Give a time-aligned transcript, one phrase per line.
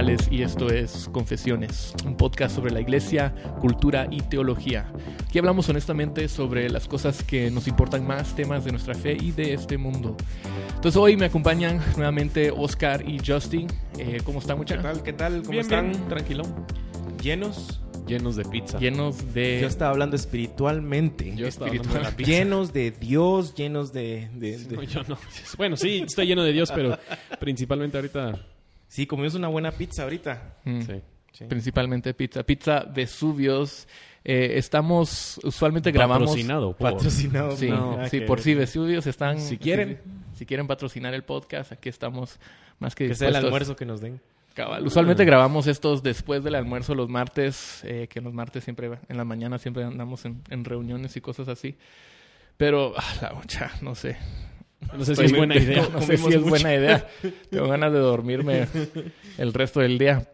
[0.00, 4.90] Morales y esto es Confesiones, un podcast sobre la iglesia, cultura y teología.
[5.28, 9.32] Aquí hablamos honestamente sobre las cosas que nos importan más, temas de nuestra fe y
[9.32, 10.16] de este mundo.
[10.74, 13.66] Entonces hoy me acompañan nuevamente Oscar y Justin.
[13.98, 14.82] Eh, ¿Cómo están muchachos?
[14.82, 15.02] ¿Qué tal?
[15.02, 15.32] ¿Qué tal?
[15.42, 15.90] ¿Cómo Bien, están?
[15.90, 16.44] bien, tranquilo.
[17.22, 17.82] ¿Llenos?
[18.06, 18.78] llenos de pizza.
[18.80, 19.58] Llenos de...
[19.60, 21.32] Yo estaba hablando espiritualmente.
[21.36, 22.02] Yo estaba hablando espiritual.
[22.04, 22.30] de la pizza.
[22.30, 24.30] Llenos de Dios, llenos de...
[24.34, 25.18] de- de- No, yo no.
[25.58, 26.98] Bueno, sí, estoy lleno de Dios, pero
[27.38, 28.40] principalmente ahorita.
[28.90, 30.56] Sí, comimos una buena pizza ahorita.
[30.64, 30.80] Mm.
[30.80, 31.00] Sí.
[31.30, 31.44] Sí.
[31.44, 32.42] Principalmente pizza.
[32.42, 33.86] Pizza Vesuvios.
[34.24, 36.28] Eh, estamos, usualmente grabamos...
[36.30, 36.92] Patrocinado por.
[36.92, 37.56] Patrocinado.
[37.56, 39.40] Sí, no, sí, por si Vesuvios están...
[39.40, 40.00] Si quieren.
[40.32, 42.40] Si, si quieren patrocinar el podcast, aquí estamos
[42.80, 43.44] más que Que sea el dispuestos.
[43.46, 44.20] almuerzo que nos den.
[44.54, 44.84] Cabal.
[44.84, 49.24] Usualmente grabamos estos después del almuerzo los martes, eh, que los martes siempre, en la
[49.24, 51.76] mañana siempre andamos en, en reuniones y cosas así.
[52.56, 54.16] Pero, ah, la mucha, no sé.
[54.96, 55.88] No sé si es buena idea.
[55.92, 57.06] No sé si es buena idea.
[57.50, 58.66] Tengo ganas de dormirme
[59.38, 60.26] el resto del día.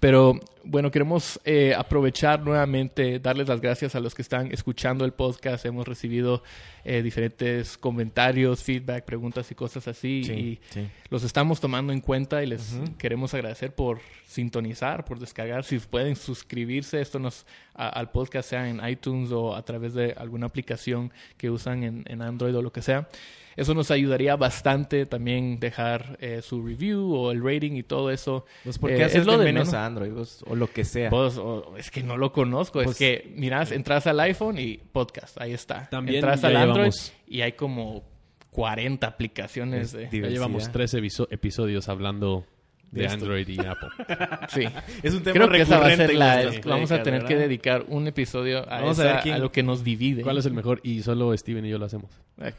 [0.00, 5.12] Pero bueno, queremos eh, aprovechar nuevamente, darles las gracias a los que están escuchando el
[5.12, 5.64] podcast.
[5.64, 6.42] Hemos recibido
[6.84, 10.20] eh, diferentes comentarios, feedback, preguntas y cosas así.
[10.20, 10.86] y sí.
[11.08, 15.64] los estamos tomando en cuenta y les queremos agradecer por sintonizar, por descargar.
[15.64, 20.12] Si pueden suscribirse esto nos, a- al podcast, sea en iTunes o a través de
[20.18, 23.08] alguna aplicación que usan en, en Android o lo que sea.
[23.56, 28.44] Eso nos ayudaría bastante también dejar eh, su review o el rating y todo eso.
[28.64, 29.74] Pues, ¿por Eh, qué haces es lo de menos menos.
[29.74, 30.44] a Android vos?
[30.46, 31.08] o lo que sea?
[31.10, 32.74] Pues, o- es que no lo conozco.
[32.82, 35.88] Pues- es que, miras, entras al iPhone y podcast, ahí está.
[35.90, 38.04] También entras al Android llevamos- y hay como
[38.50, 40.20] 40 aplicaciones Es de...
[40.22, 42.44] Ya llevamos tres episo- episodios hablando
[43.00, 43.08] de.
[43.08, 43.88] Android y Apple.
[44.48, 44.64] Sí.
[45.02, 46.50] Es un tema Creo que esa va a ser la...
[46.64, 49.50] Vamos a tener que dedicar un episodio a, Vamos a esa- ver quién- a lo
[49.52, 50.22] que nos divide.
[50.22, 50.80] ¿Cuál es el mejor?
[50.82, 52.10] Y solo Steven y yo lo hacemos.
[52.40, 52.52] Eh.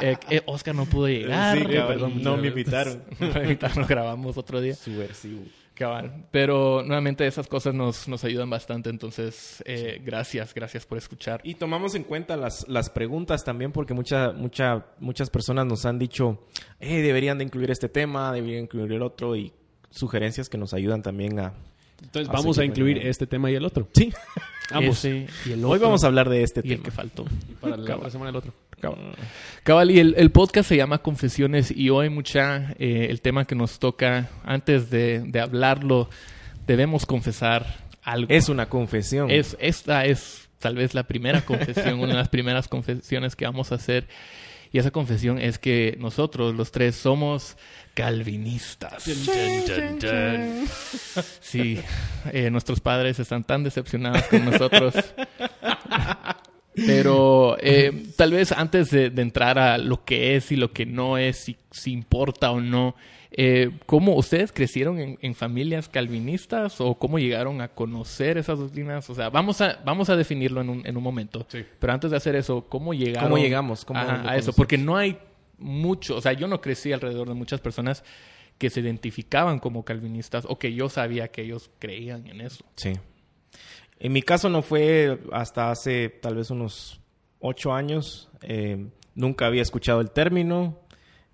[0.00, 1.58] Eh, eh, Oscar no pudo llegar.
[1.58, 3.02] Sí, cabal, perdón, no me invitaron.
[3.34, 4.74] Ahorita lo grabamos otro día.
[4.74, 5.42] Subversivo.
[5.80, 6.26] Cabal.
[6.30, 8.90] Pero nuevamente esas cosas nos, nos ayudan bastante.
[8.90, 11.40] Entonces, eh, gracias, gracias por escuchar.
[11.42, 15.98] Y tomamos en cuenta las, las preguntas también porque mucha, mucha, muchas personas nos han
[15.98, 16.44] dicho,
[16.80, 19.54] eh, deberían de incluir este tema, deberían incluir el otro y
[19.88, 21.54] sugerencias que nos ayudan también a...
[22.02, 23.88] Entonces vamos a incluir este tema y el otro.
[23.94, 24.12] Sí.
[24.70, 25.04] Ambos.
[25.04, 26.84] Ese y el Hoy vamos a hablar de este y el tema.
[26.84, 27.24] que faltó.
[27.48, 28.52] Y para la otra semana el otro.
[28.80, 28.98] Cabal.
[29.62, 33.54] Cabal, y el, el podcast se llama Confesiones y hoy mucha eh, el tema que
[33.54, 36.08] nos toca, antes de, de hablarlo,
[36.66, 37.66] debemos confesar
[38.02, 38.32] algo.
[38.32, 39.30] Es una confesión.
[39.30, 43.72] Es, esta es tal vez la primera confesión, una de las primeras confesiones que vamos
[43.72, 44.06] a hacer.
[44.72, 47.56] Y esa confesión es que nosotros, los tres, somos
[47.94, 49.02] calvinistas.
[51.40, 51.80] Sí,
[52.32, 54.94] eh, nuestros padres están tan decepcionados con nosotros.
[56.74, 60.86] Pero eh, tal vez antes de, de entrar a lo que es y lo que
[60.86, 62.94] no es, si, si importa o no,
[63.32, 69.08] eh, ¿cómo ustedes crecieron en, en familias calvinistas o cómo llegaron a conocer esas doctrinas?
[69.08, 71.46] O sea, vamos a, vamos a definirlo en un, en un momento.
[71.48, 71.64] Sí.
[71.78, 73.84] Pero antes de hacer eso, ¿cómo llegaron ¿Cómo llegamos?
[73.84, 74.52] ¿Cómo Ajá, lo a eso?
[74.52, 75.18] Porque no hay
[75.58, 78.02] mucho, o sea, yo no crecí alrededor de muchas personas
[78.58, 82.64] que se identificaban como calvinistas o que yo sabía que ellos creían en eso.
[82.76, 82.92] Sí.
[83.98, 87.00] En mi caso no fue hasta hace tal vez unos
[87.38, 88.28] ocho años.
[88.42, 90.78] Eh, nunca había escuchado el término.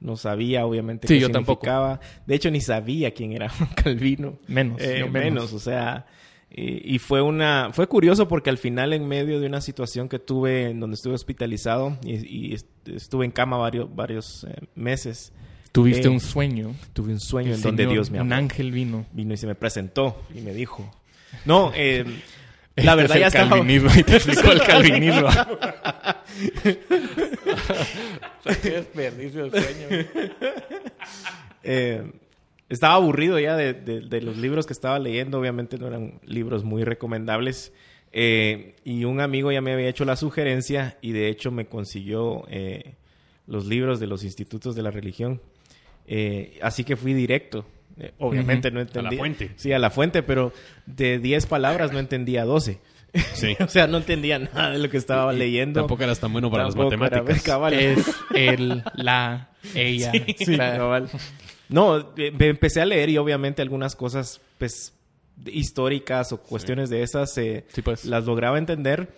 [0.01, 1.61] No sabía, obviamente, Sí, qué yo tampoco.
[1.63, 2.01] significaba.
[2.27, 4.39] De hecho, ni sabía quién era Calvino.
[4.47, 5.13] Menos, Eh, menos.
[5.13, 5.53] menos.
[5.53, 6.07] o sea.
[6.49, 10.21] Y, y fue una fue curioso porque al final en medio de una situación que
[10.21, 15.33] tuve en donde estuve hospitalizado y, y est- estuve en cama varios varios eh, meses
[15.73, 16.73] Tuviste Eh, un sueño.
[16.93, 19.05] tuve un sueño en donde Dios me Un habló ángel vino.
[19.13, 20.89] vino y se me presentó y me dijo
[21.47, 22.05] no eh,
[22.77, 25.29] Este la verdad es ya el estaba calvinismo y te explicó el calvinismo.
[28.63, 30.07] Qué desperdicio de sueño.
[31.63, 32.13] Eh,
[32.69, 35.39] estaba aburrido ya de, de- de los libros que estaba leyendo.
[35.41, 37.73] Obviamente no eran libros muy recomendables.
[38.13, 42.45] Eh, y un amigo ya me había hecho la sugerencia y de hecho me consiguió
[42.49, 42.95] eh,
[43.47, 45.41] los libros de los institutos de la religión.
[46.07, 47.67] Eh, así que fui directo.
[47.99, 49.11] Eh, obviamente no A entendía.
[49.13, 49.51] la fuente.
[49.57, 50.53] Sí, a la fuente, pero
[50.87, 52.79] de 10 palabras no entendía 12.
[53.35, 53.57] Sí.
[53.61, 55.81] o sea, no entendía nada de lo que estaba leyendo.
[55.81, 57.43] Tampoco eras tan bueno para Tampoco las matemáticas.
[57.43, 57.73] cabal.
[57.75, 57.99] Es
[58.35, 60.13] él, la, ella.
[60.37, 61.09] Sí, la- cabal.
[61.69, 64.93] No, me empecé a leer y obviamente algunas cosas, pues,
[65.47, 68.05] históricas o cuestiones de esas, eh, Sí, pues.
[68.05, 69.09] las lograba entender,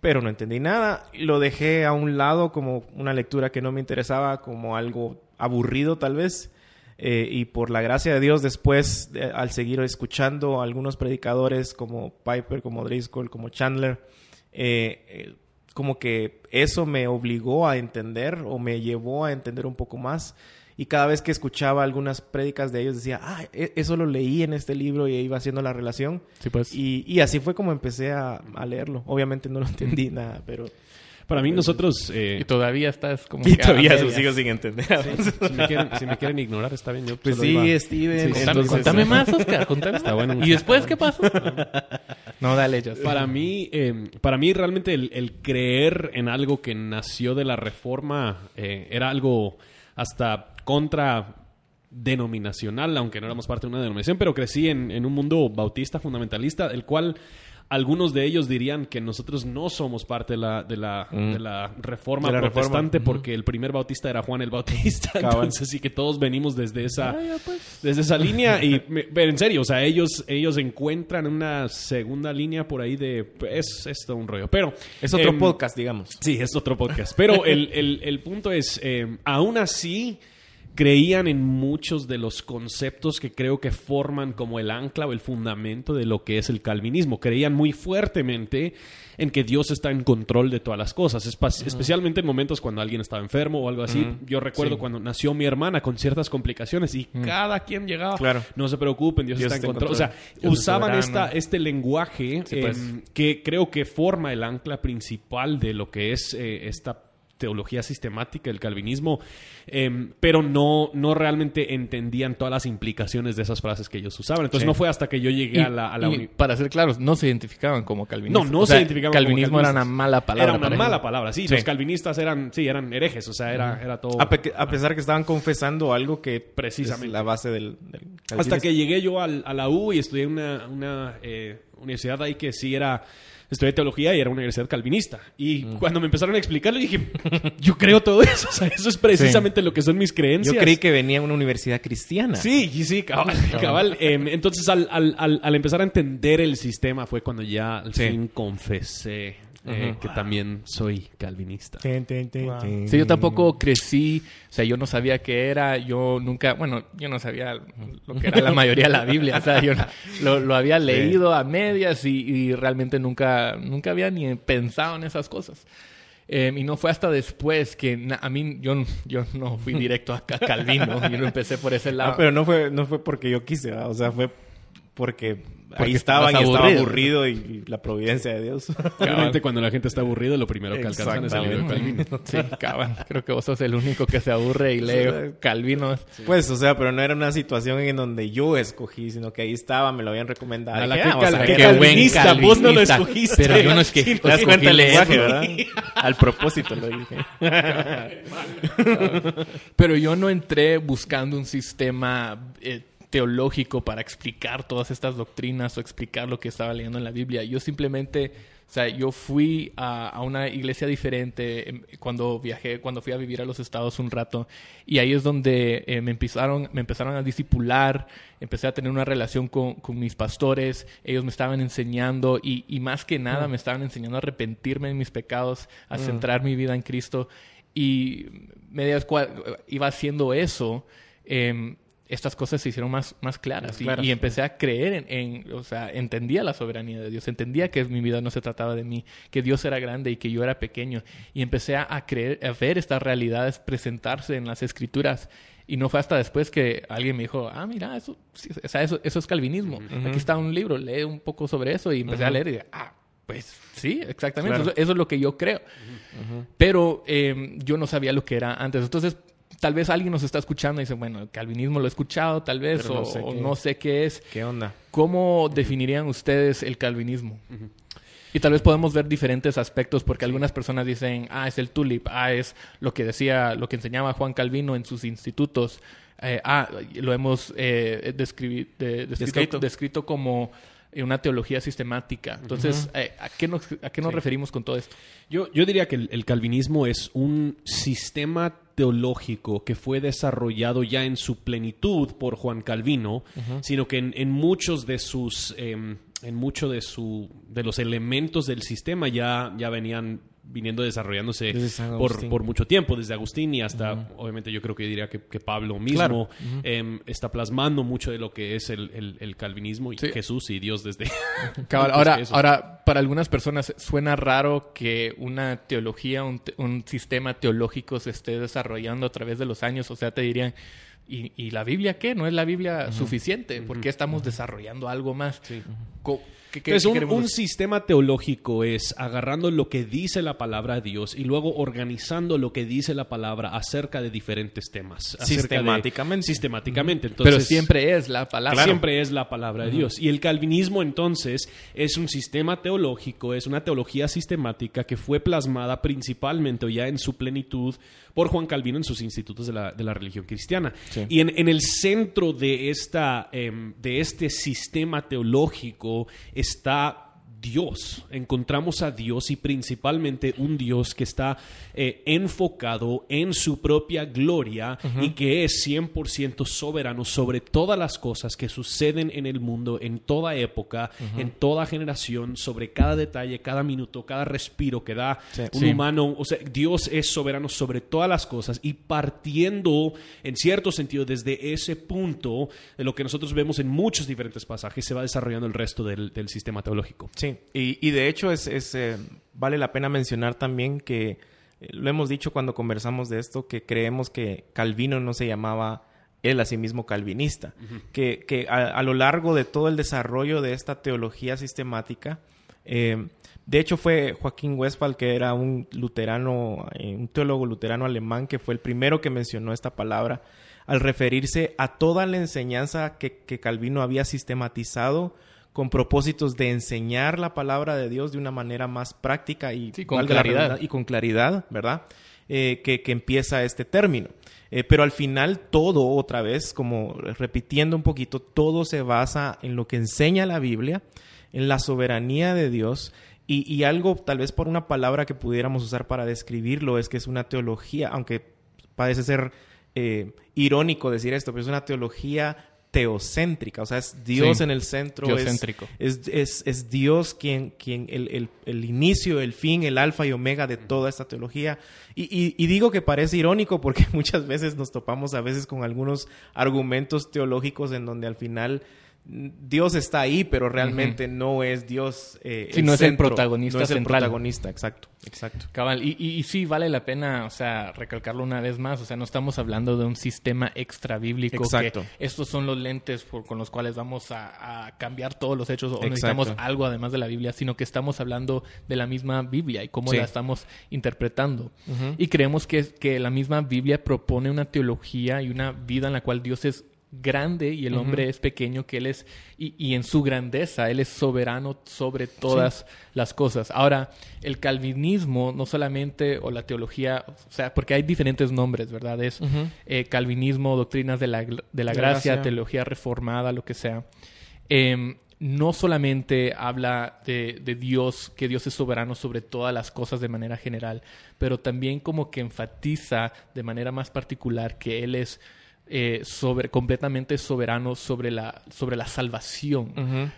[0.00, 1.06] pero no entendí nada.
[1.14, 5.96] Lo dejé a un lado como una lectura que no me interesaba, como algo aburrido
[5.96, 6.50] tal vez.
[6.96, 11.74] Eh, y por la gracia de Dios, después, eh, al seguir escuchando a algunos predicadores
[11.74, 14.00] como Piper, como Driscoll, como Chandler,
[14.52, 15.34] eh,
[15.74, 20.36] como que eso me obligó a entender o me llevó a entender un poco más.
[20.76, 24.42] Y cada vez que escuchaba algunas prédicas de ellos decía, ah, e- eso lo leí
[24.42, 26.22] en este libro y iba haciendo la relación.
[26.40, 26.74] Sí, pues.
[26.74, 29.02] Y, y así fue como empecé a, a leerlo.
[29.06, 30.66] Obviamente no lo entendí nada, pero...
[31.26, 32.10] Para mí nosotros...
[32.14, 33.44] eh, Y todavía estás como...
[33.48, 34.84] Y todavía sus hijos sin entender.
[35.46, 37.06] si, me quieren, si me quieren ignorar, está bien.
[37.06, 38.18] Yo Pues sí, iba- Steven.
[38.20, 39.66] Sí, Contame, entonces- contame más, Oscar.
[39.66, 39.96] Contame.
[39.96, 40.44] Está bueno.
[40.46, 41.22] ¿Y después qué pasó?
[42.40, 42.94] no, dale, ya.
[43.02, 47.56] Para mí, eh, para mí realmente el, el creer en algo que nació de la
[47.56, 49.56] reforma eh, era algo
[49.96, 51.36] hasta contra
[51.90, 55.98] denominacional, aunque no éramos parte de una denominación, pero crecí en, en un mundo bautista
[56.00, 57.16] fundamentalista, el cual
[57.68, 61.74] algunos de ellos dirían que nosotros no somos parte de la, de la, de la
[61.80, 63.04] reforma De la protestante reforma.
[63.04, 65.32] porque el primer bautista era Juan el Bautista, Cabal.
[65.34, 67.80] entonces sí que todos venimos desde esa Ah, ya, pues.
[67.82, 68.78] desde esa línea y
[69.14, 73.86] pero en serio, o sea, ellos ellos encuentran una segunda línea por ahí de es,
[73.86, 74.72] es todo un rollo, pero
[75.02, 76.10] Es otro em, podcast, digamos.
[76.20, 77.14] Sí, es otro podcast.
[77.16, 80.18] Pero el, el- el punto es, eh, aún así,
[80.74, 85.20] creían en muchos de los conceptos que creo que forman como el ancla o el
[85.20, 87.20] fundamento de lo que es el calvinismo.
[87.20, 88.74] Creían muy fuertemente
[89.16, 93.00] en que Dios está en control de todas las cosas, especialmente en momentos cuando alguien
[93.00, 94.04] estaba enfermo o algo así.
[94.26, 98.42] Yo recuerdo cuando nació mi hermana con ciertas complicaciones y cada quien llegaba, Claro.
[98.56, 99.92] no se preocupen, Dios, Dios está en está en control.
[99.92, 100.12] O sea.
[100.40, 102.78] Dios usaban esta, este lenguaje Sí, pues.
[102.78, 107.00] em, que creo que forma el ancla principal de lo que es eh, esta
[107.44, 109.20] teología sistemática, el calvinismo,
[109.66, 114.46] em, pero no, no realmente entendían todas las implicaciones de esas frases que ellos usaban.
[114.46, 114.66] Entonces Sí.
[114.66, 116.98] no fue hasta que yo llegué Y- a la, a la uni- para ser claros,
[116.98, 118.46] no se identificaban como calvinistas.
[118.46, 120.44] No, no O se sea, identificaban como Calvinismo era una mala palabra.
[120.44, 121.02] Era una para mala ellos.
[121.02, 121.46] palabra, sí.
[121.46, 121.54] Sí.
[121.54, 124.20] Los calvinistas eran, sí, eran herejes, o sea, era, era todo...
[124.22, 127.08] A, pe- a pesar que estaban confesando algo que Precisamente.
[127.08, 128.00] es la base del, del
[128.38, 132.22] Hasta que llegué yo al- a la U y estudié en una, una eh, universidad
[132.22, 133.02] ahí que sí era...
[133.50, 135.20] Estudié teología y era una universidad calvinista.
[135.36, 135.78] Y Mm.
[135.78, 137.00] cuando me empezaron a explicarlo, dije,
[137.60, 138.48] yo creo todo eso.
[138.48, 140.54] O sea, eso es precisamente lo que son mis creencias.
[140.54, 142.36] Yo creí que venía de una universidad cristiana.
[142.36, 143.36] Sí, y sí, cabal.
[143.60, 143.96] cabal.
[144.00, 147.94] Em, entonces, al, al- al- al empezar a entender el sistema fue cuando ya al
[147.94, 148.08] Sí.
[148.08, 151.78] fin confesé eh, que también soy calvinista.
[151.78, 152.60] Tin, tin, tin, Wow.
[152.86, 157.08] Sí, yo tampoco crecí, o sea, yo no sabía qué era, yo nunca, bueno, yo
[157.08, 159.72] no sabía lo que era la mayoría de la Biblia, o sea, yo
[160.20, 165.04] lo, lo había leído a medias y, y realmente nunca, nunca había ni pensado en
[165.04, 165.66] esas cosas.
[166.26, 170.14] Eh, y no fue hasta después que na- a mí, yo, yo no fui directo
[170.14, 172.12] a Ca- Calvino, yo no empecé por ese lado.
[172.12, 173.90] Ah, pero no fue, no fue porque yo quise, ¿verdad?
[173.90, 174.30] o sea, fue
[174.94, 177.26] porque, Porque ahí estaban y estaba aburrido.
[177.26, 178.68] y, y la providencia de Dios.
[179.00, 182.04] Obviamente, cuando la gente está aburrida, lo primero que alcanzan es el libro de Calvino.
[182.22, 182.96] Sí, cabal.
[183.08, 185.96] Creo que vos sos el único que se aburre y lee Calvino.
[186.26, 189.52] Pues, o sea, pero no era una situación en donde yo escogí, sino que ahí
[189.52, 190.80] estaba, me lo habían recomendado.
[190.80, 191.46] A la que "Ah, vamos cal- ver".
[191.46, 193.42] que Qué buen calvinista, vos no lo escogiste.
[193.48, 195.18] Pero yo no es que Te das cuenta el lenguaje.
[195.18, 195.42] ¿verdad?
[195.96, 197.16] Al propósito lo dije.
[199.76, 202.82] Pero yo no entré buscando un sistema eh,
[203.14, 207.44] teológico para explicar todas estas doctrinas o explicar lo que estaba leyendo en la Biblia.
[207.44, 208.32] Yo simplemente,
[208.68, 213.16] o sea, yo fui a, a una iglesia diferente em, cuando viajé, cuando fui a
[213.16, 214.48] vivir a los Estados un rato,
[214.84, 218.08] y ahí es donde eh, me empezaron, me empezaron a discipular,
[218.40, 222.80] empecé a tener una relación con, con mis pastores, ellos me estaban enseñando y, y
[222.80, 226.74] más que nada me estaban enseñando a arrepentirme de mis pecados, a centrar mi vida
[226.74, 227.28] en Cristo
[227.74, 228.26] y
[228.72, 229.28] medias cua-
[229.68, 230.84] iba haciendo eso,
[231.24, 231.76] em,
[232.08, 233.80] estas cosas se hicieron más, más claras.
[233.80, 234.04] Y- claras.
[234.04, 237.84] Y, empecé a creer en, en- o sea, entendía la soberanía de Dios, entendía que
[237.84, 240.58] mi vida no se trataba de mí, que Dios era grande y que yo era
[240.58, 241.02] pequeño.
[241.32, 245.28] Y empecé a, creer, a ver estas realidades presentarse en las escrituras.
[245.66, 248.82] Y no fue hasta después que alguien me dijo, ah, mira, eso, sí, o sea,
[248.82, 249.80] eso, eso es calvinismo.
[250.06, 251.90] Aquí está un libro, lee un poco sobre eso.
[251.92, 252.92] Y empecé a leer y dije, ah,
[253.24, 254.56] pues sí, exactamente.
[254.56, 254.70] Claro.
[254.72, 255.62] Eso, eso es lo que yo creo.
[256.58, 258.82] Pero eh, yo no sabía lo que era antes.
[258.84, 259.16] Entonces,
[259.64, 262.60] tal vez alguien nos está escuchando y dice, bueno, el calvinismo lo he escuchado, tal
[262.60, 263.58] vez, Pero no o sé o qué no es.
[263.60, 264.20] sé qué es.
[264.30, 264.74] ¿Qué onda?
[264.90, 267.38] ¿Cómo definirían ustedes el calvinismo?
[268.34, 272.06] Y tal vez podemos ver diferentes aspectos porque algunas personas dicen, ah, es el tulip,
[272.10, 275.80] ah, es lo que decía, lo que enseñaba Juan Calvino en sus institutos,
[276.20, 279.58] eh, ah, lo hemos eh, describi- de- descrito, Descrito.
[279.60, 280.52] descrito como
[280.94, 282.38] una teología sistemática.
[282.42, 284.94] Entonces, eh, ¿a qué nos, a qué nos referimos con todo esto?
[285.30, 291.04] Yo, yo diría que el, el calvinismo es un sistema teológico que fue desarrollado ya
[291.04, 293.24] en su plenitud por Juan Calvino,
[293.62, 298.62] sino que en, en muchos de sus em, en de su de los elementos del
[298.62, 301.52] sistema ya, ya venían viniendo desarrollándose
[302.28, 305.78] por, mucho tiempo, desde Agustín y hasta, obviamente yo creo que diría que, que Pablo
[305.78, 306.28] mismo Claro.
[306.62, 310.08] em, está plasmando mucho de lo que es el, el- el calvinismo y Sí.
[310.12, 311.10] Jesús y Dios desde...
[311.68, 312.34] Cabal, ahora, eso.
[312.36, 318.10] ahora, para algunas personas suena raro que una teología, un, te- un sistema teológico se
[318.10, 319.90] esté desarrollando a través de los años.
[319.90, 320.54] O sea, te dirían,
[321.08, 322.14] ¿y, y la Biblia qué?
[322.14, 323.60] ¿No es la Biblia suficiente?
[323.62, 325.40] ¿Por qué estamos desarrollando algo más?
[326.02, 326.22] Co-
[326.54, 330.82] ¿Qué, qué- Entonces, qué un, sistema teológico es agarrando lo que dice la palabra de
[330.82, 335.16] Dios y luego organizando lo que dice la palabra acerca de diferentes temas.
[335.18, 336.26] de- Sistemáticamente.
[336.28, 337.08] sistemáticamente.
[337.08, 338.62] Entonces, Pero siempre es la palabra.
[338.62, 339.98] Siempre es la palabra de Dios.
[339.98, 345.82] Y el calvinismo entonces es un sistema teológico, es una teología sistemática que fue plasmada
[345.82, 347.74] principalmente o ya en su plenitud
[348.14, 350.72] por Juan Calvino en sus institutos de la, de la religión cristiana.
[351.08, 356.06] Y en, en el centro de, esta, em, de este sistema teológico
[356.44, 357.13] está
[357.44, 358.04] Dios.
[358.10, 361.36] Encontramos a Dios y principalmente un Dios que está
[361.74, 368.34] eh, enfocado en su propia gloria y que es 100% soberano sobre todas las cosas
[368.36, 373.62] que suceden en el mundo, en toda época, en toda generación, sobre cada detalle, cada
[373.62, 375.42] minuto, cada respiro que da Sí.
[375.52, 375.66] un Sí.
[375.70, 376.14] humano.
[376.16, 381.52] O sea, Dios es soberano sobre todas las cosas y partiendo, en cierto sentido, desde
[381.52, 382.48] ese punto,
[382.78, 386.12] de lo que nosotros vemos en muchos diferentes pasajes, se va desarrollando el resto del,
[386.12, 387.10] del sistema teológico.
[387.16, 388.96] Sí, y, y de hecho es, es, eh,
[389.32, 391.18] vale la pena mencionar también que
[391.60, 395.84] eh, lo hemos dicho cuando conversamos de esto, que creemos que Calvino no se llamaba
[396.22, 397.52] él a sí mismo calvinista,
[397.92, 402.20] que, que a, a lo largo de todo el desarrollo de esta teología sistemática,
[402.64, 403.08] eh,
[403.44, 408.54] de hecho fue Joaquín Westphal, que era un luterano, un teólogo luterano alemán, que fue
[408.54, 410.22] el primero que mencionó esta palabra,
[410.66, 415.14] al referirse a toda la enseñanza que, que Calvino había sistematizado
[415.54, 419.86] con propósitos de enseñar la palabra de Dios de una manera más práctica y, Sí,
[419.86, 420.58] con claridad.
[420.60, 421.82] y con claridad, ¿verdad?
[422.28, 424.08] Eh, que, que empieza este término.
[424.50, 429.54] Eh, pero al final todo, otra vez, como repitiendo un poquito, todo se basa en
[429.54, 430.82] lo que enseña la Biblia,
[431.32, 432.92] en la soberanía de Dios
[433.26, 436.96] y, y algo, tal vez por una palabra que pudiéramos usar para describirlo, es que
[436.96, 438.24] es una teología, aunque
[438.74, 439.30] parece ser
[439.76, 442.36] eh, irónico decir esto, pero es una teología
[442.74, 445.66] teocéntrica, o sea, es Dios Sí, en el centro, es, teocéntrico.
[445.78, 450.12] es, es- es Dios quien, quien el, el- el inicio, el fin, el alfa y
[450.12, 451.58] omega de toda esta teología.
[451.94, 455.64] Y, y- y digo que parece irónico porque muchas veces nos topamos a veces con
[455.64, 458.62] algunos argumentos teológicos en donde al final
[459.06, 462.18] Dios está ahí, pero realmente no es Dios.
[462.24, 463.98] eh, Sí, no es el protagonista No es el central.
[464.00, 465.44] protagonista, exacto, exacto.
[465.52, 468.86] Cabal, y, y, y sí vale la pena, o sea, recalcarlo una vez más, o
[468.86, 471.82] sea, no estamos hablando de un sistema extra bíblico Exacto.
[471.82, 475.50] que estos son los lentes por- con los cuales vamos a, a cambiar todos los
[475.50, 475.90] hechos o Exacto.
[475.90, 479.68] necesitamos algo además de la Biblia, sino que estamos hablando de la misma Biblia y
[479.68, 479.98] cómo Sí.
[479.98, 481.52] la estamos interpretando.
[481.98, 486.00] Y creemos que, que la misma Biblia propone una teología y una vida en la
[486.00, 486.64] cual Dios es
[487.00, 489.06] grande y el hombre es pequeño, que Él es,
[489.38, 493.50] y, y en su grandeza, Él es soberano sobre todas las cosas.
[493.50, 493.90] Ahora,
[494.22, 499.02] el calvinismo, no solamente, o la teología, o sea, porque hay diferentes nombres, ¿verdad?
[499.02, 499.20] Es
[499.66, 502.22] eh, calvinismo, doctrinas de la, de la gracia.
[502.22, 503.84] teología reformada, lo que sea.
[504.48, 510.00] Em, no solamente habla de, de Dios, que Dios es soberano sobre todas las cosas
[510.00, 510.82] de manera general,
[511.18, 515.20] pero también como que enfatiza de manera más particular que Él es
[515.66, 519.72] eh, sobre, completamente soberano sobre la, sobre la salvación.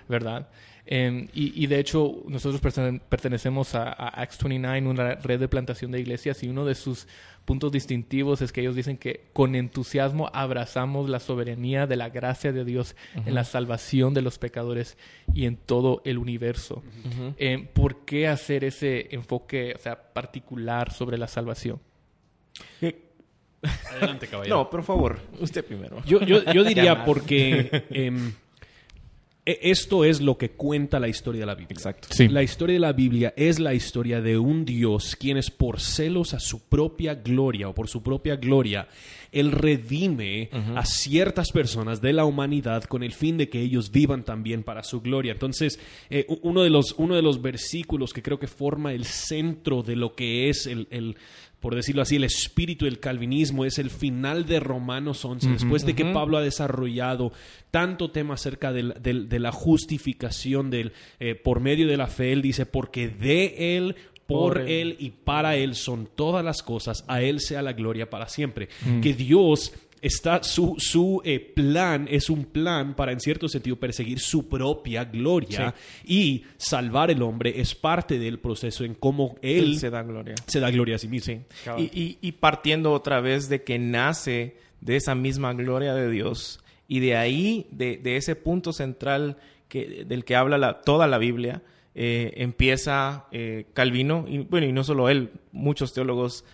[0.09, 0.49] ¿verdad?
[0.89, 5.49] Em, y, y de hecho, nosotros pertene- pertenecemos a, a Acts 29, una red de
[5.49, 7.09] plantación de iglesias, y uno de sus
[7.45, 12.53] puntos distintivos es que ellos dicen que con entusiasmo abrazamos la soberanía de la gracia
[12.53, 14.97] de Dios en la salvación de los pecadores
[15.35, 16.83] y en todo el universo.
[17.37, 21.81] Em, ¿Por qué hacer ese enfoque o sea, particular sobre la salvación?
[23.91, 24.57] Adelante, caballero.
[24.57, 26.03] No, por favor, usted primero.
[26.05, 28.33] Yo, yo, yo diría porque em,
[29.45, 31.75] e- esto es lo que cuenta la historia de la Biblia.
[31.75, 32.09] Exacto.
[32.11, 32.29] Sí.
[32.29, 36.35] La historia de la Biblia es la historia de un Dios quien es por celos
[36.35, 38.87] a su propia gloria o por su propia gloria,
[39.39, 44.25] Él redime a ciertas personas de la humanidad con el fin de que ellos vivan
[44.25, 45.33] también para su gloria.
[45.33, 45.79] Entonces,
[46.11, 49.97] eh, uno, de los, uno de los versículos que creo que forma el centro de
[49.97, 51.17] lo que es el, el
[51.61, 55.95] por decirlo así, el espíritu del calvinismo es el final de Romanos 11, después de
[55.97, 57.33] que Pablo ha desarrollado
[57.73, 59.51] tanto tema acerca del- del- de la
[59.97, 64.69] justificación del, eh, por medio de la fe, él dice, porque de él, por, él.
[64.69, 64.97] él.
[64.99, 68.69] y para él son todas las cosas, a él sea la gloria para siempre.
[69.03, 74.21] Que Dios está su, su eh, plan es un plan para en cierto sentido perseguir
[74.21, 79.79] su propia gloria y salvar el hombre es parte del proceso en cómo él, Él
[79.79, 80.35] se da gloria.
[80.47, 81.35] se da gloria a sí mismo.
[81.65, 81.71] Sí.
[81.79, 86.61] Y, y- y partiendo otra vez de que nace de esa misma gloria de Dios
[86.87, 91.19] y de ahí, de, de ese punto central que, del que habla la- toda la
[91.19, 91.63] Biblia,
[91.99, 96.45] eh, empieza eh, Calvino, y bueno, y no solo él, muchos teólogos